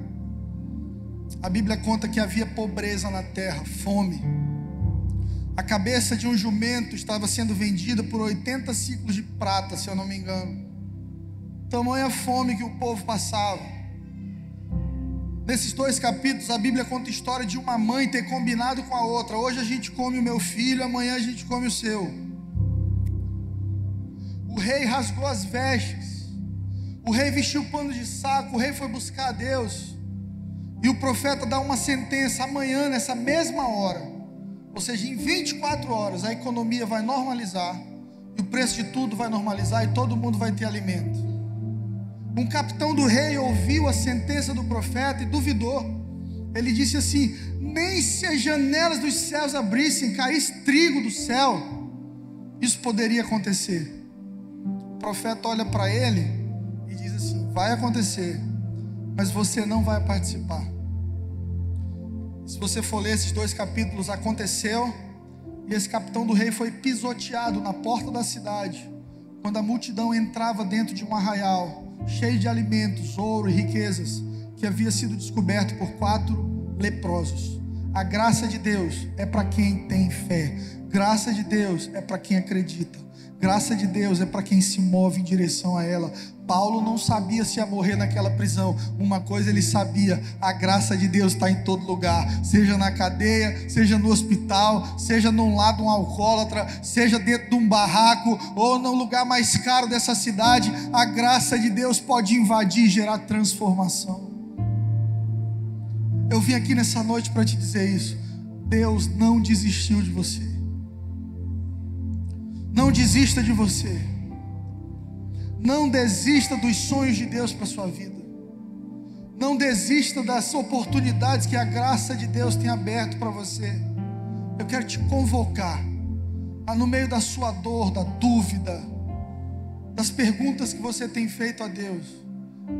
a 1.43 1.49
Bíblia 1.49 1.77
conta 1.77 2.09
que 2.09 2.21
havia 2.21 2.47
pobreza 2.47 3.11
na 3.11 3.23
terra, 3.23 3.65
fome. 3.65 4.21
A 5.57 5.63
cabeça 5.63 6.17
de 6.17 6.27
um 6.27 6.37
jumento 6.37 6.95
estava 6.95 7.27
sendo 7.27 7.55
vendida 7.55 8.03
por 8.03 8.21
80 8.21 8.75
ciclos 8.75 9.15
de 9.15 9.23
prata, 9.23 9.77
se 9.77 9.89
eu 9.89 9.95
não 9.95 10.07
me 10.07 10.17
engano. 10.17 10.67
Tamanha 11.71 12.11
fome 12.11 12.57
que 12.57 12.63
o 12.63 12.77
povo 12.79 13.05
passava. 13.05 13.63
Nesses 15.47 15.73
dois 15.73 15.99
capítulos, 15.99 16.51
a 16.51 16.59
Bíblia 16.59 16.85
conta 16.85 17.09
a 17.09 17.11
história 17.11 17.47
de 17.47 17.57
uma 17.57 17.79
mãe 17.79 18.09
ter 18.09 18.25
combinado 18.25 18.83
com 18.83 18.95
a 18.95 19.05
outra. 19.05 19.37
Hoje 19.37 19.61
a 19.61 19.65
gente 19.65 19.91
come 19.93 20.19
o 20.19 20.23
meu 20.23 20.39
filho, 20.39 20.85
amanhã 20.85 21.15
a 21.15 21.21
gente 21.21 21.45
come 21.47 21.69
o 21.69 21.71
seu. 21.71 22.13
O 24.49 24.59
rei 24.59 24.85
rasgou 24.85 25.27
as 25.27 25.45
vestes. 25.45 26.27
O 27.05 27.13
rei 27.13 27.31
vestiu 27.31 27.65
pano 27.67 27.93
de 27.93 28.05
saco. 28.05 28.57
O 28.57 28.59
rei 28.59 28.73
foi 28.73 28.89
buscar 28.89 29.29
a 29.29 29.33
Deus. 29.33 29.96
E 30.83 30.89
o 30.89 30.95
profeta 30.97 31.47
dá 31.47 31.59
uma 31.59 31.77
sentença 31.77 32.45
amanhã, 32.45 32.89
nessa 32.89 33.15
mesma 33.15 33.69
hora. 33.69 34.03
Ou 34.75 34.81
seja, 34.81 35.07
em 35.07 35.17
24 35.17 35.91
horas 35.93 36.25
a 36.25 36.33
economia 36.33 36.85
vai 36.85 37.03
normalizar. 37.03 37.81
E 38.37 38.41
o 38.41 38.45
preço 38.45 38.77
de 38.77 38.85
tudo 38.91 39.17
vai 39.17 39.29
normalizar. 39.29 39.85
E 39.85 39.89
todo 39.95 40.17
mundo 40.17 40.39
vai 40.39 40.53
ter 40.53 40.65
alimento. 40.65 41.19
Um 42.37 42.47
capitão 42.47 42.95
do 42.95 43.07
rei 43.07 43.39
ouviu 43.39 43.89
a 43.89 43.93
sentença 43.93 44.53
do 44.53 44.63
profeta 44.65 45.23
e 45.23 45.27
duvidou. 45.27 45.85
Ele 46.55 46.73
disse 46.73 46.97
assim: 46.97 47.35
Nem 47.59 48.03
se 48.03 48.27
as 48.27 48.41
janelas 48.41 48.99
dos 48.99 49.15
céus 49.15 49.55
abrissem, 49.55 50.13
caísse 50.13 50.61
trigo 50.61 51.01
do 51.01 51.11
céu, 51.11 51.61
isso 52.61 52.79
poderia 52.81 53.23
acontecer 53.23 53.97
profeta 55.07 55.47
olha 55.47 55.65
para 55.65 55.89
ele 55.89 56.27
e 56.89 56.95
diz 56.97 57.15
assim: 57.15 57.49
Vai 57.53 57.71
acontecer, 57.73 58.41
mas 59.17 59.31
você 59.31 59.65
não 59.65 59.83
vai 59.83 60.05
participar. 60.05 60.65
Se 62.47 62.59
você 62.59 62.83
for 62.83 63.01
ler 63.01 63.15
esses 63.15 63.33
dois 63.33 63.53
capítulos, 63.55 64.11
aconteceu 64.11 64.95
e 65.69 65.75
esse 65.75 65.89
capitão 65.89 66.27
do 66.27 66.33
rei 66.33 66.53
foi 66.53 66.71
pisoteado 66.71 67.61
na 67.61 67.73
porta 67.73 68.11
da 68.11 68.23
cidade, 68.23 68.89
quando 69.43 69.57
a 69.57 69.63
multidão 69.63 70.15
entrava 70.15 70.65
dentro 70.65 70.95
de 70.95 71.05
um 71.05 71.15
arraial 71.15 71.85
cheio 72.07 72.39
de 72.39 72.47
alimentos, 72.47 73.19
ouro 73.19 73.49
e 73.49 73.53
riquezas, 73.53 74.23
que 74.57 74.67
havia 74.67 74.91
sido 74.91 75.17
descoberto 75.17 75.77
por 75.77 75.91
quatro 75.93 76.77
leprosos. 76.79 77.61
A 77.93 78.05
graça 78.05 78.47
de 78.47 78.59
Deus 78.59 79.09
é 79.17 79.25
para 79.25 79.45
quem 79.45 79.89
tem 79.89 80.11
fé, 80.11 80.57
graça 80.89 81.33
de 81.33 81.43
Deus 81.43 81.91
é 81.95 82.01
para 82.01 82.19
quem 82.19 82.37
acredita. 82.37 83.07
Graça 83.39 83.77
de 83.77 83.87
Deus 83.87 84.21
é 84.21 84.27
para 84.27 84.43
quem 84.43 84.61
se 84.61 84.81
move 84.81 85.21
em 85.21 85.25
direção 85.25 85.77
a 85.77 85.85
ela. 85.85 86.11
Paulo 86.47 86.81
não 86.81 86.97
sabia 86.97 87.45
se 87.45 87.59
ia 87.59 87.67
morrer 87.67 87.97
naquela 87.97 88.31
prisão. 88.31 88.77
Uma 88.99 89.21
coisa 89.21 89.51
ele 89.51 89.63
sabia: 89.63 90.23
a 90.41 90.53
graça 90.53 90.97
de 90.97 91.09
Deus 91.09 91.33
está 91.33 91.51
em 91.51 91.63
todo 91.63 91.87
lugar, 91.87 92.45
seja 92.45 92.79
na 92.79 92.93
cadeia, 92.93 93.69
seja 93.69 93.99
no 93.99 94.11
hospital, 94.11 94.99
seja 94.99 95.33
num 95.33 95.57
lado 95.57 95.83
um 95.83 95.91
alcoólatra, 95.91 96.67
seja 96.83 97.19
dentro 97.19 97.51
de 97.51 97.57
um 97.57 97.69
barraco 97.69 98.39
ou 98.55 98.79
no 98.79 98.93
lugar 98.95 99.25
mais 99.25 99.57
caro 99.57 99.89
dessa 99.89 100.15
cidade. 100.15 100.73
A 100.93 101.05
graça 101.05 101.59
de 101.59 101.69
Deus 101.69 101.99
pode 101.99 102.35
invadir 102.35 102.85
e 102.85 102.89
gerar 102.89 103.19
transformação. 103.19 104.31
Eu 106.31 106.41
vim 106.41 106.55
aqui 106.55 106.75
nessa 106.75 107.03
noite 107.03 107.31
para 107.31 107.45
te 107.45 107.57
dizer 107.57 107.89
isso. 107.89 108.17
Deus 108.67 109.07
não 109.07 109.41
desistiu 109.41 110.03
de 110.03 110.11
você. 110.11 110.43
Não 112.73 112.91
desista 112.91 113.43
de 113.43 113.53
você. 113.53 114.16
Não 115.59 115.89
desista 115.89 116.57
dos 116.57 116.77
sonhos 116.77 117.17
de 117.17 117.27
Deus 117.27 117.53
para 117.53 117.67
sua 117.67 117.87
vida. 117.87 118.17
Não 119.39 119.57
desista 119.57 120.23
das 120.23 120.55
oportunidades 120.55 121.47
que 121.47 121.57
a 121.57 121.65
graça 121.65 122.15
de 122.15 122.27
Deus 122.27 122.57
tem 122.57 122.69
aberto 122.69 123.19
para 123.19 123.31
você. 123.31 123.73
Eu 124.59 124.67
quero 124.67 124.87
te 124.87 124.99
convocar 125.01 125.85
a 126.67 126.75
no 126.75 126.87
meio 126.87 127.09
da 127.09 127.21
sua 127.21 127.53
dor, 127.53 127.91
da 127.91 128.03
dúvida, 128.03 128.83
das 129.95 130.11
perguntas 130.11 130.73
que 130.73 130.83
você 130.83 131.07
tem 131.07 131.29
feito 131.29 131.63
a 131.63 131.69
Deus, 131.69 132.05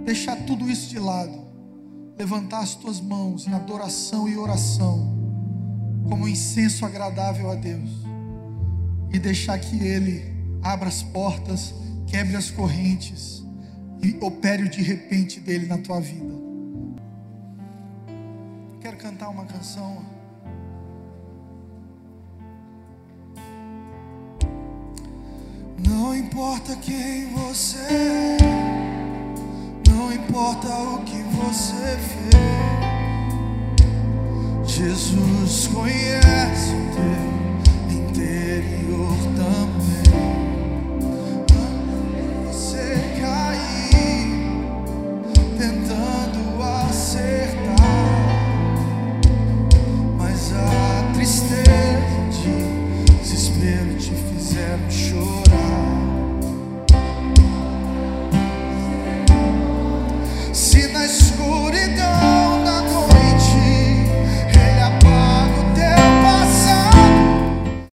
deixar 0.05 0.37
tudo 0.45 0.69
isso 0.69 0.89
de 0.89 0.99
lado, 0.99 1.47
levantar 2.19 2.61
as 2.61 2.75
tuas 2.75 3.01
mãos 3.01 3.47
em 3.47 3.53
adoração 3.53 4.29
e 4.29 4.37
oração, 4.37 5.15
como 6.09 6.25
um 6.25 6.29
incenso 6.29 6.85
agradável 6.85 7.51
a 7.51 7.55
Deus 7.55 7.91
e 9.13 9.19
deixar 9.19 9.59
que 9.59 9.77
Ele 9.77 10.35
abra 10.63 10.89
as 10.89 11.03
portas, 11.03 11.75
quebre 12.07 12.37
as 12.37 12.51
correntes 12.51 13.45
e 14.03 14.17
opere 14.21 14.65
o 14.65 14.69
de 14.69 14.83
repente 14.83 15.41
dele 15.41 15.67
na 15.67 15.79
tua 15.79 16.01
vida. 16.01 16.35
Quero 18.81 18.97
cantar 18.99 19.29
uma 19.31 19.45
canção. 19.45 20.05
Não 25.79 26.17
importa 26.17 26.77
quem 26.77 27.33
você 27.33 27.79
é, 27.79 28.37
não 29.89 30.13
importa 30.13 30.69
o 30.69 31.03
que 31.05 31.23
você 31.23 31.99
fez, 31.99 32.37
Jesus 34.67 35.67
conhece 35.69 36.73
o 36.73 36.91
teu 36.95 37.99
interior 37.99 39.17
também. 39.37 40.36